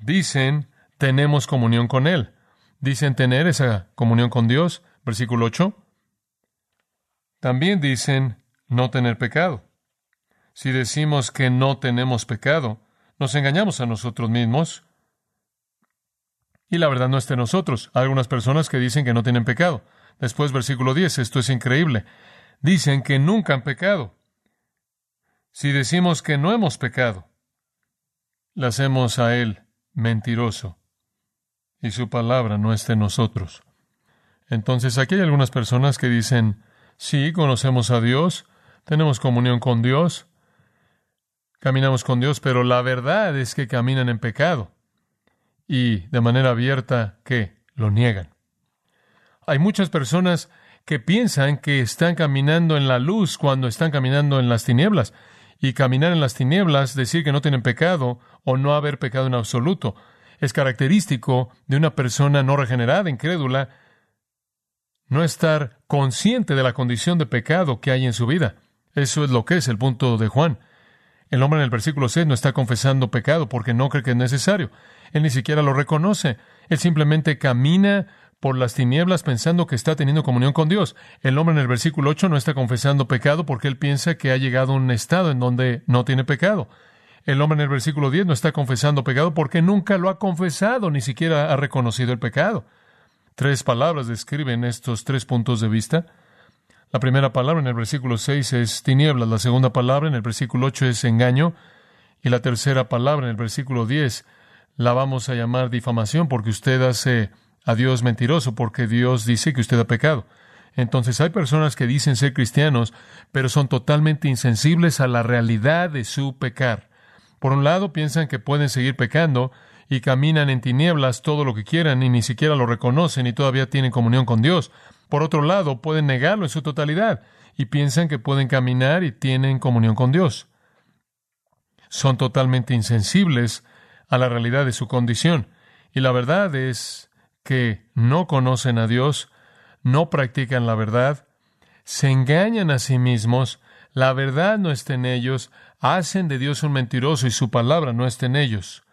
dicen 0.00 0.68
tenemos 0.98 1.46
comunión 1.46 1.88
con 1.88 2.06
Él. 2.06 2.34
Dicen 2.80 3.14
tener 3.14 3.46
esa 3.46 3.88
comunión 3.94 4.30
con 4.30 4.48
Dios. 4.48 4.82
Versículo 5.04 5.46
8. 5.46 5.81
También 7.42 7.80
dicen 7.80 8.40
no 8.68 8.90
tener 8.92 9.18
pecado. 9.18 9.64
Si 10.52 10.70
decimos 10.70 11.32
que 11.32 11.50
no 11.50 11.78
tenemos 11.78 12.24
pecado, 12.24 12.80
nos 13.18 13.34
engañamos 13.34 13.80
a 13.80 13.86
nosotros 13.86 14.30
mismos 14.30 14.84
y 16.68 16.78
la 16.78 16.86
verdad 16.86 17.08
no 17.08 17.18
está 17.18 17.34
en 17.34 17.40
nosotros. 17.40 17.90
Hay 17.94 18.02
algunas 18.02 18.28
personas 18.28 18.68
que 18.68 18.78
dicen 18.78 19.04
que 19.04 19.12
no 19.12 19.24
tienen 19.24 19.44
pecado. 19.44 19.82
Después, 20.20 20.52
versículo 20.52 20.94
10, 20.94 21.18
esto 21.18 21.40
es 21.40 21.50
increíble. 21.50 22.04
Dicen 22.60 23.02
que 23.02 23.18
nunca 23.18 23.54
han 23.54 23.64
pecado. 23.64 24.14
Si 25.50 25.72
decimos 25.72 26.22
que 26.22 26.38
no 26.38 26.52
hemos 26.52 26.78
pecado, 26.78 27.28
le 28.54 28.68
hacemos 28.68 29.18
a 29.18 29.34
Él 29.34 29.62
mentiroso 29.94 30.78
y 31.80 31.90
su 31.90 32.08
palabra 32.08 32.56
no 32.56 32.72
está 32.72 32.92
en 32.92 33.00
nosotros. 33.00 33.64
Entonces 34.48 34.96
aquí 34.96 35.16
hay 35.16 35.22
algunas 35.22 35.50
personas 35.50 35.98
que 35.98 36.08
dicen, 36.08 36.62
sí, 36.96 37.32
conocemos 37.32 37.90
a 37.90 38.00
Dios, 38.00 38.46
tenemos 38.84 39.20
comunión 39.20 39.60
con 39.60 39.82
Dios, 39.82 40.26
caminamos 41.58 42.04
con 42.04 42.20
Dios, 42.20 42.40
pero 42.40 42.64
la 42.64 42.82
verdad 42.82 43.36
es 43.38 43.54
que 43.54 43.68
caminan 43.68 44.08
en 44.08 44.18
pecado 44.18 44.70
y 45.68 46.00
de 46.08 46.20
manera 46.20 46.50
abierta 46.50 47.18
que 47.24 47.54
lo 47.74 47.90
niegan. 47.90 48.30
Hay 49.46 49.58
muchas 49.58 49.90
personas 49.90 50.50
que 50.84 50.98
piensan 50.98 51.58
que 51.58 51.80
están 51.80 52.14
caminando 52.14 52.76
en 52.76 52.88
la 52.88 52.98
luz 52.98 53.38
cuando 53.38 53.68
están 53.68 53.90
caminando 53.90 54.40
en 54.40 54.48
las 54.48 54.64
tinieblas. 54.64 55.12
Y 55.58 55.74
caminar 55.74 56.12
en 56.12 56.20
las 56.20 56.34
tinieblas, 56.34 56.96
decir 56.96 57.22
que 57.22 57.30
no 57.30 57.40
tienen 57.40 57.62
pecado 57.62 58.18
o 58.42 58.56
no 58.56 58.74
haber 58.74 58.98
pecado 58.98 59.28
en 59.28 59.34
absoluto, 59.34 59.94
es 60.40 60.52
característico 60.52 61.50
de 61.68 61.76
una 61.76 61.94
persona 61.94 62.42
no 62.42 62.56
regenerada, 62.56 63.08
incrédula, 63.08 63.68
no 65.08 65.24
estar 65.24 65.78
consciente 65.86 66.54
de 66.54 66.62
la 66.62 66.72
condición 66.72 67.18
de 67.18 67.26
pecado 67.26 67.80
que 67.80 67.90
hay 67.90 68.06
en 68.06 68.12
su 68.12 68.26
vida. 68.26 68.56
Eso 68.94 69.24
es 69.24 69.30
lo 69.30 69.44
que 69.44 69.56
es 69.56 69.68
el 69.68 69.78
punto 69.78 70.18
de 70.18 70.28
Juan. 70.28 70.58
El 71.30 71.42
hombre 71.42 71.60
en 71.60 71.64
el 71.64 71.70
versículo 71.70 72.08
6 72.08 72.26
no 72.26 72.34
está 72.34 72.52
confesando 72.52 73.10
pecado 73.10 73.48
porque 73.48 73.72
no 73.72 73.88
cree 73.88 74.02
que 74.02 74.10
es 74.10 74.16
necesario. 74.16 74.70
Él 75.12 75.22
ni 75.22 75.30
siquiera 75.30 75.62
lo 75.62 75.72
reconoce. 75.72 76.36
Él 76.68 76.78
simplemente 76.78 77.38
camina 77.38 78.06
por 78.38 78.58
las 78.58 78.74
tinieblas 78.74 79.22
pensando 79.22 79.66
que 79.66 79.76
está 79.76 79.94
teniendo 79.94 80.24
comunión 80.24 80.52
con 80.52 80.68
Dios. 80.68 80.96
El 81.20 81.38
hombre 81.38 81.54
en 81.54 81.60
el 81.60 81.68
versículo 81.68 82.10
8 82.10 82.28
no 82.28 82.36
está 82.36 82.54
confesando 82.54 83.08
pecado 83.08 83.46
porque 83.46 83.68
él 83.68 83.78
piensa 83.78 84.16
que 84.16 84.32
ha 84.32 84.36
llegado 84.36 84.72
a 84.72 84.76
un 84.76 84.90
estado 84.90 85.30
en 85.30 85.38
donde 85.38 85.84
no 85.86 86.04
tiene 86.04 86.24
pecado. 86.24 86.68
El 87.24 87.40
hombre 87.40 87.56
en 87.56 87.62
el 87.62 87.68
versículo 87.68 88.10
10 88.10 88.26
no 88.26 88.32
está 88.32 88.52
confesando 88.52 89.04
pecado 89.04 89.32
porque 89.32 89.62
nunca 89.62 89.96
lo 89.96 90.08
ha 90.08 90.18
confesado, 90.18 90.90
ni 90.90 91.00
siquiera 91.00 91.52
ha 91.52 91.56
reconocido 91.56 92.12
el 92.12 92.18
pecado. 92.18 92.66
Tres 93.34 93.62
palabras 93.62 94.08
describen 94.08 94.64
estos 94.64 95.04
tres 95.04 95.24
puntos 95.24 95.60
de 95.60 95.68
vista. 95.68 96.06
La 96.90 97.00
primera 97.00 97.32
palabra 97.32 97.60
en 97.60 97.66
el 97.66 97.74
versículo 97.74 98.18
6 98.18 98.52
es 98.52 98.82
tinieblas, 98.82 99.28
la 99.28 99.38
segunda 99.38 99.72
palabra 99.72 100.08
en 100.08 100.14
el 100.14 100.20
versículo 100.20 100.66
8 100.66 100.86
es 100.86 101.04
engaño 101.04 101.54
y 102.22 102.28
la 102.28 102.42
tercera 102.42 102.90
palabra 102.90 103.26
en 103.26 103.30
el 103.30 103.36
versículo 103.36 103.86
10 103.86 104.26
la 104.76 104.92
vamos 104.92 105.28
a 105.30 105.34
llamar 105.34 105.70
difamación 105.70 106.28
porque 106.28 106.50
usted 106.50 106.82
hace 106.82 107.30
a 107.64 107.74
Dios 107.74 108.02
mentiroso 108.02 108.54
porque 108.54 108.86
Dios 108.86 109.24
dice 109.24 109.54
que 109.54 109.62
usted 109.62 109.78
ha 109.78 109.86
pecado. 109.86 110.26
Entonces 110.74 111.20
hay 111.20 111.30
personas 111.30 111.76
que 111.76 111.86
dicen 111.86 112.16
ser 112.16 112.34
cristianos, 112.34 112.92
pero 113.30 113.48
son 113.48 113.68
totalmente 113.68 114.28
insensibles 114.28 115.00
a 115.00 115.06
la 115.06 115.22
realidad 115.22 115.90
de 115.90 116.04
su 116.04 116.38
pecar. 116.38 116.90
Por 117.38 117.52
un 117.52 117.64
lado, 117.64 117.92
piensan 117.92 118.28
que 118.28 118.38
pueden 118.38 118.68
seguir 118.68 118.96
pecando 118.96 119.52
y 119.92 120.00
caminan 120.00 120.48
en 120.48 120.62
tinieblas 120.62 121.20
todo 121.20 121.44
lo 121.44 121.54
que 121.54 121.64
quieran 121.64 122.02
y 122.02 122.08
ni 122.08 122.22
siquiera 122.22 122.56
lo 122.56 122.64
reconocen 122.64 123.26
y 123.26 123.34
todavía 123.34 123.68
tienen 123.68 123.90
comunión 123.90 124.24
con 124.24 124.40
Dios. 124.40 124.72
Por 125.10 125.22
otro 125.22 125.42
lado, 125.42 125.82
pueden 125.82 126.06
negarlo 126.06 126.46
en 126.46 126.48
su 126.48 126.62
totalidad 126.62 127.20
y 127.58 127.66
piensan 127.66 128.08
que 128.08 128.18
pueden 128.18 128.48
caminar 128.48 129.04
y 129.04 129.12
tienen 129.12 129.58
comunión 129.58 129.94
con 129.94 130.10
Dios. 130.10 130.48
Son 131.90 132.16
totalmente 132.16 132.72
insensibles 132.72 133.64
a 134.08 134.16
la 134.16 134.30
realidad 134.30 134.64
de 134.64 134.72
su 134.72 134.88
condición. 134.88 135.48
Y 135.92 136.00
la 136.00 136.10
verdad 136.10 136.54
es 136.54 137.10
que 137.42 137.84
no 137.92 138.26
conocen 138.26 138.78
a 138.78 138.86
Dios, 138.86 139.30
no 139.82 140.08
practican 140.08 140.64
la 140.64 140.74
verdad, 140.74 141.26
se 141.84 142.08
engañan 142.08 142.70
a 142.70 142.78
sí 142.78 142.98
mismos, 142.98 143.60
la 143.92 144.14
verdad 144.14 144.56
no 144.56 144.70
está 144.70 144.94
en 144.94 145.04
ellos, 145.04 145.50
hacen 145.80 146.28
de 146.28 146.38
Dios 146.38 146.62
un 146.62 146.72
mentiroso 146.72 147.26
y 147.26 147.30
su 147.30 147.50
palabra 147.50 147.92
no 147.92 148.06
está 148.06 148.24
en 148.24 148.36
ellos. 148.36 148.84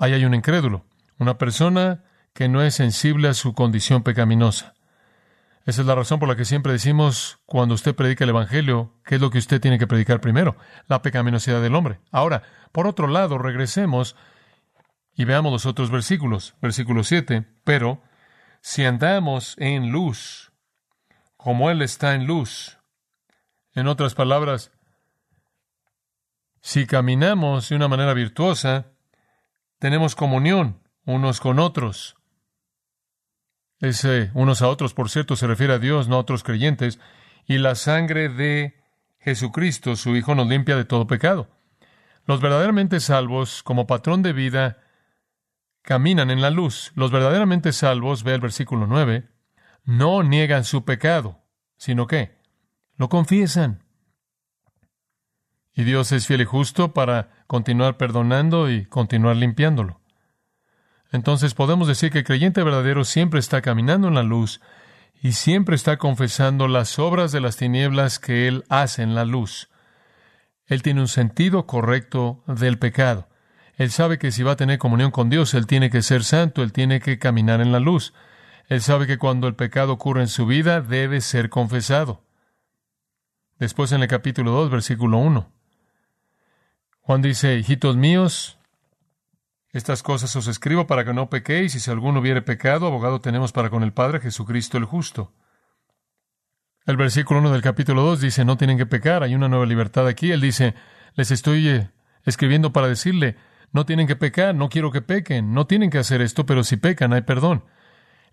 Ahí 0.00 0.14
hay 0.14 0.24
un 0.24 0.32
incrédulo, 0.32 0.86
una 1.18 1.36
persona 1.36 2.04
que 2.32 2.48
no 2.48 2.62
es 2.62 2.74
sensible 2.74 3.28
a 3.28 3.34
su 3.34 3.52
condición 3.52 4.02
pecaminosa. 4.02 4.72
Esa 5.66 5.82
es 5.82 5.86
la 5.86 5.94
razón 5.94 6.18
por 6.18 6.26
la 6.26 6.36
que 6.36 6.46
siempre 6.46 6.72
decimos 6.72 7.38
cuando 7.44 7.74
usted 7.74 7.94
predica 7.94 8.24
el 8.24 8.30
Evangelio, 8.30 8.94
¿qué 9.04 9.16
es 9.16 9.20
lo 9.20 9.28
que 9.28 9.36
usted 9.36 9.60
tiene 9.60 9.78
que 9.78 9.86
predicar 9.86 10.22
primero? 10.22 10.56
La 10.86 11.02
pecaminosidad 11.02 11.60
del 11.60 11.74
hombre. 11.74 12.00
Ahora, 12.10 12.44
por 12.72 12.86
otro 12.86 13.08
lado, 13.08 13.36
regresemos 13.36 14.16
y 15.12 15.26
veamos 15.26 15.52
los 15.52 15.66
otros 15.66 15.90
versículos. 15.90 16.54
Versículo 16.62 17.04
7. 17.04 17.46
Pero 17.64 18.02
si 18.62 18.86
andamos 18.86 19.54
en 19.58 19.92
luz, 19.92 20.50
como 21.36 21.70
Él 21.70 21.82
está 21.82 22.14
en 22.14 22.26
luz, 22.26 22.78
en 23.74 23.86
otras 23.86 24.14
palabras, 24.14 24.72
si 26.62 26.86
caminamos 26.86 27.68
de 27.68 27.76
una 27.76 27.88
manera 27.88 28.14
virtuosa, 28.14 28.86
tenemos 29.80 30.14
comunión 30.14 30.78
unos 31.06 31.40
con 31.40 31.58
otros. 31.58 32.16
Ese 33.80 34.30
unos 34.34 34.62
a 34.62 34.68
otros, 34.68 34.94
por 34.94 35.08
cierto, 35.08 35.34
se 35.34 35.46
refiere 35.46 35.72
a 35.72 35.78
Dios, 35.78 36.06
no 36.06 36.16
a 36.16 36.20
otros 36.20 36.44
creyentes, 36.44 37.00
y 37.46 37.58
la 37.58 37.74
sangre 37.74 38.28
de 38.28 38.76
Jesucristo, 39.18 39.96
su 39.96 40.14
Hijo, 40.14 40.34
nos 40.34 40.46
limpia 40.46 40.76
de 40.76 40.84
todo 40.84 41.06
pecado. 41.06 41.48
Los 42.26 42.42
verdaderamente 42.42 43.00
salvos, 43.00 43.62
como 43.62 43.86
patrón 43.86 44.22
de 44.22 44.34
vida, 44.34 44.78
caminan 45.80 46.30
en 46.30 46.42
la 46.42 46.50
luz. 46.50 46.92
Los 46.94 47.10
verdaderamente 47.10 47.72
salvos, 47.72 48.22
ve 48.22 48.34
el 48.34 48.40
versículo 48.40 48.86
9, 48.86 49.30
no 49.84 50.22
niegan 50.22 50.64
su 50.64 50.84
pecado, 50.84 51.40
sino 51.78 52.06
que 52.06 52.38
lo 52.96 53.08
confiesan. 53.08 53.82
Y 55.74 55.84
Dios 55.84 56.12
es 56.12 56.26
fiel 56.26 56.42
y 56.42 56.44
justo 56.44 56.92
para 56.92 57.30
continuar 57.46 57.96
perdonando 57.96 58.70
y 58.70 58.86
continuar 58.86 59.36
limpiándolo. 59.36 60.00
Entonces 61.12 61.54
podemos 61.54 61.88
decir 61.88 62.10
que 62.10 62.18
el 62.18 62.24
creyente 62.24 62.62
verdadero 62.62 63.04
siempre 63.04 63.40
está 63.40 63.62
caminando 63.62 64.08
en 64.08 64.14
la 64.14 64.22
luz 64.22 64.60
y 65.22 65.32
siempre 65.32 65.76
está 65.76 65.96
confesando 65.96 66.68
las 66.68 66.98
obras 66.98 67.32
de 67.32 67.40
las 67.40 67.56
tinieblas 67.56 68.18
que 68.18 68.48
él 68.48 68.64
hace 68.68 69.02
en 69.02 69.14
la 69.14 69.24
luz. 69.24 69.68
Él 70.66 70.82
tiene 70.82 71.00
un 71.00 71.08
sentido 71.08 71.66
correcto 71.66 72.44
del 72.46 72.78
pecado. 72.78 73.28
Él 73.76 73.90
sabe 73.90 74.18
que 74.18 74.30
si 74.30 74.42
va 74.42 74.52
a 74.52 74.56
tener 74.56 74.78
comunión 74.78 75.10
con 75.10 75.30
Dios, 75.30 75.54
él 75.54 75.66
tiene 75.66 75.90
que 75.90 76.02
ser 76.02 76.22
santo, 76.22 76.62
él 76.62 76.72
tiene 76.72 77.00
que 77.00 77.18
caminar 77.18 77.60
en 77.60 77.72
la 77.72 77.80
luz. 77.80 78.14
Él 78.68 78.80
sabe 78.80 79.06
que 79.06 79.18
cuando 79.18 79.48
el 79.48 79.56
pecado 79.56 79.92
ocurre 79.92 80.20
en 80.20 80.28
su 80.28 80.46
vida, 80.46 80.80
debe 80.80 81.20
ser 81.20 81.50
confesado. 81.50 82.22
Después 83.58 83.90
en 83.92 84.02
el 84.02 84.08
capítulo 84.08 84.52
2, 84.52 84.70
versículo 84.70 85.18
1. 85.18 85.59
Juan 87.00 87.22
dice, 87.22 87.56
hijitos 87.56 87.96
míos, 87.96 88.58
estas 89.72 90.02
cosas 90.02 90.34
os 90.36 90.48
escribo 90.48 90.86
para 90.86 91.04
que 91.04 91.14
no 91.14 91.30
pequéis, 91.30 91.74
y 91.74 91.80
si 91.80 91.90
alguno 91.90 92.20
hubiere 92.20 92.42
pecado, 92.42 92.86
abogado 92.86 93.20
tenemos 93.20 93.52
para 93.52 93.70
con 93.70 93.82
el 93.82 93.92
Padre 93.92 94.20
Jesucristo 94.20 94.78
el 94.78 94.84
justo. 94.84 95.32
El 96.86 96.96
versículo 96.96 97.40
1 97.40 97.52
del 97.52 97.62
capítulo 97.62 98.02
2 98.02 98.20
dice, 98.20 98.44
no 98.44 98.56
tienen 98.56 98.78
que 98.78 98.86
pecar, 98.86 99.22
hay 99.22 99.34
una 99.34 99.48
nueva 99.48 99.66
libertad 99.66 100.08
aquí. 100.08 100.32
Él 100.32 100.40
dice, 100.40 100.74
les 101.14 101.30
estoy 101.30 101.68
eh, 101.68 101.90
escribiendo 102.24 102.72
para 102.72 102.88
decirle, 102.88 103.36
no 103.72 103.86
tienen 103.86 104.06
que 104.06 104.16
pecar, 104.16 104.54
no 104.54 104.68
quiero 104.68 104.90
que 104.90 105.02
pequen, 105.02 105.52
no 105.54 105.66
tienen 105.66 105.90
que 105.90 105.98
hacer 105.98 106.20
esto, 106.20 106.46
pero 106.46 106.64
si 106.64 106.76
pecan 106.76 107.12
hay 107.12 107.22
perdón. 107.22 107.64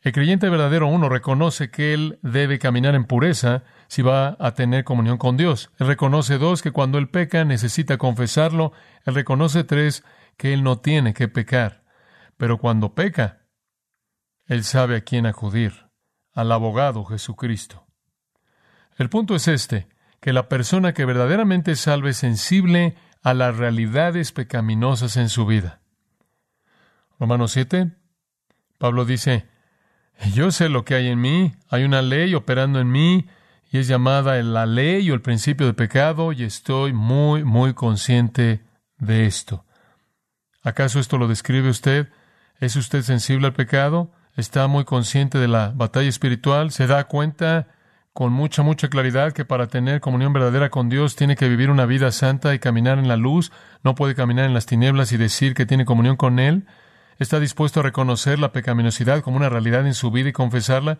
El 0.01 0.11
creyente 0.11 0.49
verdadero, 0.49 0.87
uno, 0.87 1.09
reconoce 1.09 1.71
que 1.71 1.93
él 1.93 2.19
debe 2.21 2.59
caminar 2.59 2.95
en 2.95 3.05
pureza 3.05 3.63
si 3.87 4.01
va 4.01 4.37
a 4.39 4.51
tener 4.53 4.83
comunión 4.83 5.17
con 5.17 5.37
Dios. 5.37 5.71
Él 5.79 5.87
reconoce, 5.87 6.37
dos, 6.37 6.61
que 6.61 6.71
cuando 6.71 6.97
él 6.97 7.09
peca 7.09 7.45
necesita 7.45 7.97
confesarlo. 7.97 8.73
Él 9.05 9.15
reconoce, 9.15 9.63
tres, 9.63 10.03
que 10.37 10.53
él 10.53 10.63
no 10.63 10.79
tiene 10.79 11.13
que 11.13 11.27
pecar. 11.27 11.83
Pero 12.37 12.57
cuando 12.59 12.93
peca, 12.93 13.47
él 14.45 14.63
sabe 14.63 14.97
a 14.97 15.01
quién 15.01 15.25
acudir, 15.25 15.89
al 16.33 16.51
abogado 16.51 17.03
Jesucristo. 17.03 17.87
El 18.97 19.09
punto 19.09 19.35
es 19.35 19.47
este, 19.47 19.87
que 20.21 20.33
la 20.33 20.47
persona 20.47 20.93
que 20.93 21.05
verdaderamente 21.05 21.75
salve 21.75 22.11
es 22.11 22.17
sensible 22.17 22.95
a 23.23 23.33
las 23.33 23.57
realidades 23.57 24.31
pecaminosas 24.31 25.17
en 25.17 25.29
su 25.29 25.45
vida. 25.45 25.81
Romanos 27.19 27.51
7, 27.51 27.91
Pablo 28.77 29.05
dice, 29.05 29.47
yo 30.33 30.51
sé 30.51 30.69
lo 30.69 30.85
que 30.85 30.95
hay 30.95 31.07
en 31.07 31.19
mí, 31.21 31.53
hay 31.69 31.83
una 31.83 32.01
ley 32.01 32.33
operando 32.35 32.79
en 32.79 32.91
mí, 32.91 33.27
y 33.69 33.79
es 33.79 33.87
llamada 33.87 34.41
la 34.41 34.65
ley 34.65 35.09
o 35.11 35.13
el 35.13 35.21
principio 35.21 35.65
de 35.65 35.73
pecado, 35.73 36.31
y 36.31 36.43
estoy 36.43 36.93
muy, 36.93 37.43
muy 37.43 37.73
consciente 37.73 38.63
de 38.97 39.25
esto. 39.25 39.65
¿Acaso 40.63 40.99
esto 40.99 41.17
lo 41.17 41.27
describe 41.27 41.69
usted? 41.69 42.09
¿Es 42.59 42.75
usted 42.75 43.01
sensible 43.03 43.47
al 43.47 43.53
pecado? 43.53 44.11
¿Está 44.35 44.67
muy 44.67 44.85
consciente 44.85 45.37
de 45.37 45.47
la 45.47 45.71
batalla 45.73 46.09
espiritual? 46.09 46.71
¿Se 46.71 46.87
da 46.87 47.05
cuenta 47.05 47.67
con 48.17 48.33
mucha, 48.33 48.63
mucha 48.63 48.87
claridad 48.87 49.31
que 49.31 49.45
para 49.45 49.67
tener 49.67 50.01
comunión 50.01 50.33
verdadera 50.33 50.71
con 50.71 50.89
Dios 50.89 51.15
tiene 51.15 51.35
que 51.35 51.47
vivir 51.47 51.69
una 51.69 51.85
vida 51.85 52.11
santa 52.11 52.55
y 52.55 52.59
caminar 52.59 52.97
en 52.97 53.07
la 53.07 53.15
luz, 53.15 53.51
no 53.83 53.93
puede 53.93 54.15
caminar 54.15 54.45
en 54.45 54.55
las 54.55 54.65
tinieblas 54.65 55.11
y 55.11 55.17
decir 55.17 55.53
que 55.53 55.67
tiene 55.67 55.85
comunión 55.85 56.15
con 56.15 56.39
Él, 56.39 56.65
está 57.19 57.39
dispuesto 57.39 57.79
a 57.79 57.83
reconocer 57.83 58.39
la 58.39 58.51
pecaminosidad 58.51 59.21
como 59.21 59.37
una 59.37 59.49
realidad 59.49 59.85
en 59.85 59.93
su 59.93 60.11
vida 60.11 60.29
y 60.29 60.33
confesarla, 60.33 60.97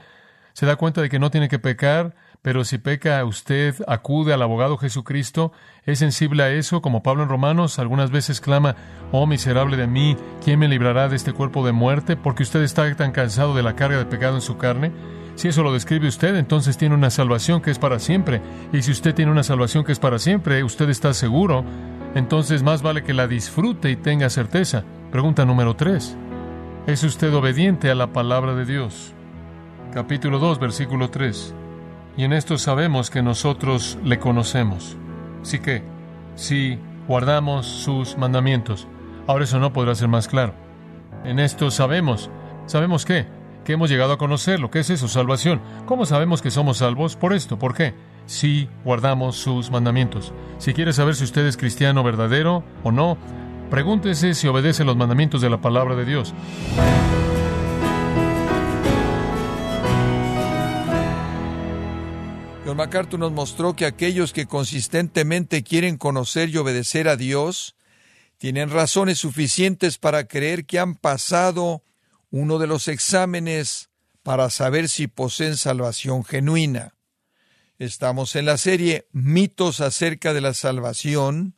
se 0.58 0.66
da 0.66 0.76
cuenta 0.76 1.04
de 1.04 1.10
que 1.10 1.20
no 1.20 1.30
tiene 1.30 1.50
que 1.50 1.60
pecar, 1.60 2.16
pero 2.42 2.66
si 2.66 2.80
peca 2.80 3.24
usted, 3.26 3.76
acude 3.88 4.34
al 4.34 4.42
abogado 4.42 4.76
Jesucristo, 4.78 5.52
es 5.86 6.00
sensible 6.00 6.42
a 6.42 6.50
eso, 6.50 6.82
como 6.82 7.04
Pablo 7.04 7.22
en 7.22 7.30
Romanos 7.30 7.78
algunas 7.78 8.10
veces 8.10 8.42
clama, 8.42 8.76
oh 9.12 9.28
miserable 9.28 9.78
de 9.78 9.86
mí, 9.86 10.18
¿quién 10.44 10.58
me 10.58 10.68
librará 10.68 11.10
de 11.10 11.16
este 11.16 11.32
cuerpo 11.32 11.64
de 11.64 11.74
muerte? 11.74 12.16
Porque 12.16 12.42
usted 12.42 12.64
está 12.64 12.92
tan 12.96 13.12
cansado 13.12 13.54
de 13.54 13.62
la 13.62 13.76
carga 13.76 14.00
de 14.00 14.06
pecado 14.06 14.34
en 14.34 14.42
su 14.42 14.58
carne. 14.58 14.92
Si 15.36 15.48
eso 15.48 15.62
lo 15.62 15.72
describe 15.72 16.08
usted, 16.08 16.36
entonces 16.36 16.76
tiene 16.76 16.96
una 16.96 17.12
salvación 17.12 17.62
que 17.62 17.70
es 17.70 17.78
para 17.78 18.00
siempre. 18.00 18.42
Y 18.74 18.82
si 18.82 18.90
usted 18.90 19.14
tiene 19.14 19.32
una 19.32 19.44
salvación 19.44 19.84
que 19.84 19.92
es 19.92 20.00
para 20.00 20.18
siempre, 20.18 20.64
usted 20.64 20.90
está 20.90 21.14
seguro, 21.14 21.64
entonces 22.16 22.64
más 22.64 22.82
vale 22.82 23.04
que 23.04 23.14
la 23.14 23.28
disfrute 23.28 23.92
y 23.92 23.96
tenga 23.96 24.32
certeza. 24.32 24.84
Pregunta 25.12 25.46
número 25.46 25.74
3. 25.74 26.18
¿Es 26.86 27.04
usted 27.06 27.34
obediente 27.34 27.90
a 27.90 27.96
la 27.96 28.08
palabra 28.08 28.54
de 28.56 28.66
Dios? 28.66 29.14
Capítulo 29.94 30.38
2, 30.38 30.60
versículo 30.60 31.10
3. 31.10 31.56
Y 32.18 32.26
en 32.26 32.34
esto 32.34 32.58
sabemos 32.58 33.10
que 33.10 33.22
nosotros 33.22 33.98
le 34.04 34.20
conocemos. 34.20 34.98
Así 35.42 35.60
que, 35.60 35.82
si 36.36 36.78
guardamos 37.08 37.66
sus 37.68 38.18
mandamientos. 38.18 38.86
Ahora 39.28 39.46
eso 39.46 39.60
no 39.60 39.72
podrá 39.72 39.96
ser 39.96 40.10
más 40.10 40.28
claro. 40.28 40.54
En 41.24 41.40
esto 41.40 41.72
sabemos. 41.72 42.30
¿Sabemos 42.66 43.06
qué? 43.06 43.28
Que 43.64 43.74
hemos 43.74 43.90
llegado 43.90 44.12
a 44.12 44.18
conocer 44.18 44.60
lo 44.60 44.70
que 44.72 44.80
es 44.80 44.90
eso, 44.90 45.08
salvación. 45.08 45.62
¿Cómo 45.86 46.06
sabemos 46.06 46.42
que 46.42 46.52
somos 46.52 46.80
salvos? 46.80 47.16
Por 47.16 47.32
esto. 47.32 47.58
¿Por 47.58 47.74
qué? 47.74 47.94
Si 48.26 48.68
guardamos 48.84 49.38
sus 49.38 49.72
mandamientos. 49.72 50.34
Si 50.58 50.74
quiere 50.74 50.92
saber 50.92 51.16
si 51.16 51.24
usted 51.24 51.46
es 51.46 51.56
cristiano 51.56 52.04
verdadero 52.04 52.66
o 52.84 52.92
no, 52.92 53.18
pregúntese 53.70 54.34
si 54.34 54.48
obedece 54.48 54.84
los 54.84 54.98
mandamientos 54.98 55.42
de 55.42 55.50
la 55.50 55.62
palabra 55.62 55.96
de 55.96 56.06
Dios. 56.06 56.34
John 62.66 62.78
MacArthur 62.78 63.20
nos 63.20 63.32
mostró 63.32 63.76
que 63.76 63.86
aquellos 63.86 64.34
que 64.34 64.46
consistentemente 64.46 65.64
quieren 65.64 65.98
conocer 65.98 66.50
y 66.50 66.58
obedecer 66.58 67.08
a 67.08 67.16
Dios 67.16 67.78
tienen 68.38 68.70
razones 68.70 69.20
suficientes 69.20 69.98
para 69.98 70.28
creer 70.28 70.66
que 70.66 70.78
han 70.78 70.96
pasado 70.96 71.82
uno 72.30 72.60
de 72.60 72.68
los 72.68 72.88
exámenes 72.88 73.90
para 74.22 74.50
saber 74.50 74.90
si 74.90 75.08
poseen 75.08 75.56
salvación 75.56 76.24
genuina. 76.26 76.94
Estamos 77.80 78.36
en 78.36 78.46
la 78.46 78.58
serie 78.58 79.08
Mitos 79.12 79.82
acerca 79.82 80.34
de 80.34 80.42
la 80.42 80.54
salvación, 80.54 81.56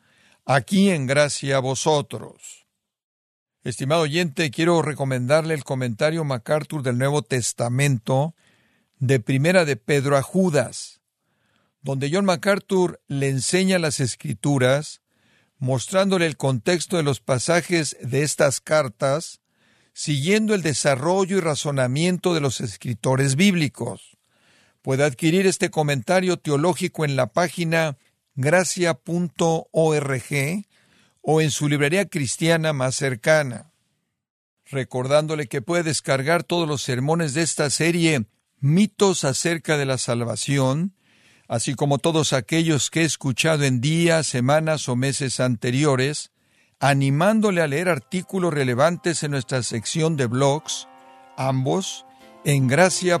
aquí 0.54 0.90
en 0.90 1.06
Gracia 1.06 1.56
a 1.56 1.60
vosotros. 1.60 2.66
Estimado 3.62 4.02
oyente, 4.02 4.50
quiero 4.50 4.82
recomendarle 4.82 5.54
el 5.54 5.64
comentario 5.64 6.24
MacArthur 6.24 6.82
del 6.82 6.98
Nuevo 6.98 7.22
Testamento 7.22 8.34
de 8.98 9.20
Primera 9.20 9.64
de 9.64 9.76
Pedro 9.76 10.16
a 10.16 10.22
Judas 10.22 11.00
donde 11.82 12.10
John 12.12 12.24
MacArthur 12.24 13.00
le 13.08 13.28
enseña 13.28 13.78
las 13.78 14.00
escrituras, 14.00 15.02
mostrándole 15.58 16.26
el 16.26 16.36
contexto 16.36 16.96
de 16.96 17.02
los 17.02 17.20
pasajes 17.20 17.96
de 18.02 18.22
estas 18.22 18.60
cartas, 18.60 19.40
siguiendo 19.92 20.54
el 20.54 20.62
desarrollo 20.62 21.38
y 21.38 21.40
razonamiento 21.40 22.34
de 22.34 22.40
los 22.40 22.60
escritores 22.60 23.36
bíblicos. 23.36 24.18
Puede 24.82 25.04
adquirir 25.04 25.46
este 25.46 25.70
comentario 25.70 26.38
teológico 26.38 27.04
en 27.04 27.16
la 27.16 27.32
página 27.32 27.98
gracia.org 28.40 29.64
o 31.22 31.40
en 31.40 31.50
su 31.50 31.68
librería 31.68 32.06
cristiana 32.08 32.72
más 32.72 32.94
cercana. 32.94 33.70
Recordándole 34.66 35.46
que 35.46 35.62
puede 35.62 35.82
descargar 35.82 36.44
todos 36.44 36.68
los 36.68 36.82
sermones 36.82 37.34
de 37.34 37.42
esta 37.42 37.70
serie 37.70 38.26
Mitos 38.60 39.24
acerca 39.24 39.78
de 39.78 39.86
la 39.86 39.96
salvación, 39.96 40.94
así 41.48 41.74
como 41.74 41.98
todos 41.98 42.34
aquellos 42.34 42.90
que 42.90 43.00
he 43.00 43.04
escuchado 43.04 43.64
en 43.64 43.80
días, 43.80 44.26
semanas 44.26 44.88
o 44.88 44.96
meses 44.96 45.40
anteriores, 45.40 46.30
animándole 46.78 47.62
a 47.62 47.66
leer 47.66 47.88
artículos 47.88 48.52
relevantes 48.52 49.22
en 49.22 49.30
nuestra 49.32 49.62
sección 49.62 50.16
de 50.16 50.26
blogs, 50.26 50.88
ambos 51.36 52.04
en 52.44 52.68
gracia.org. 52.68 53.20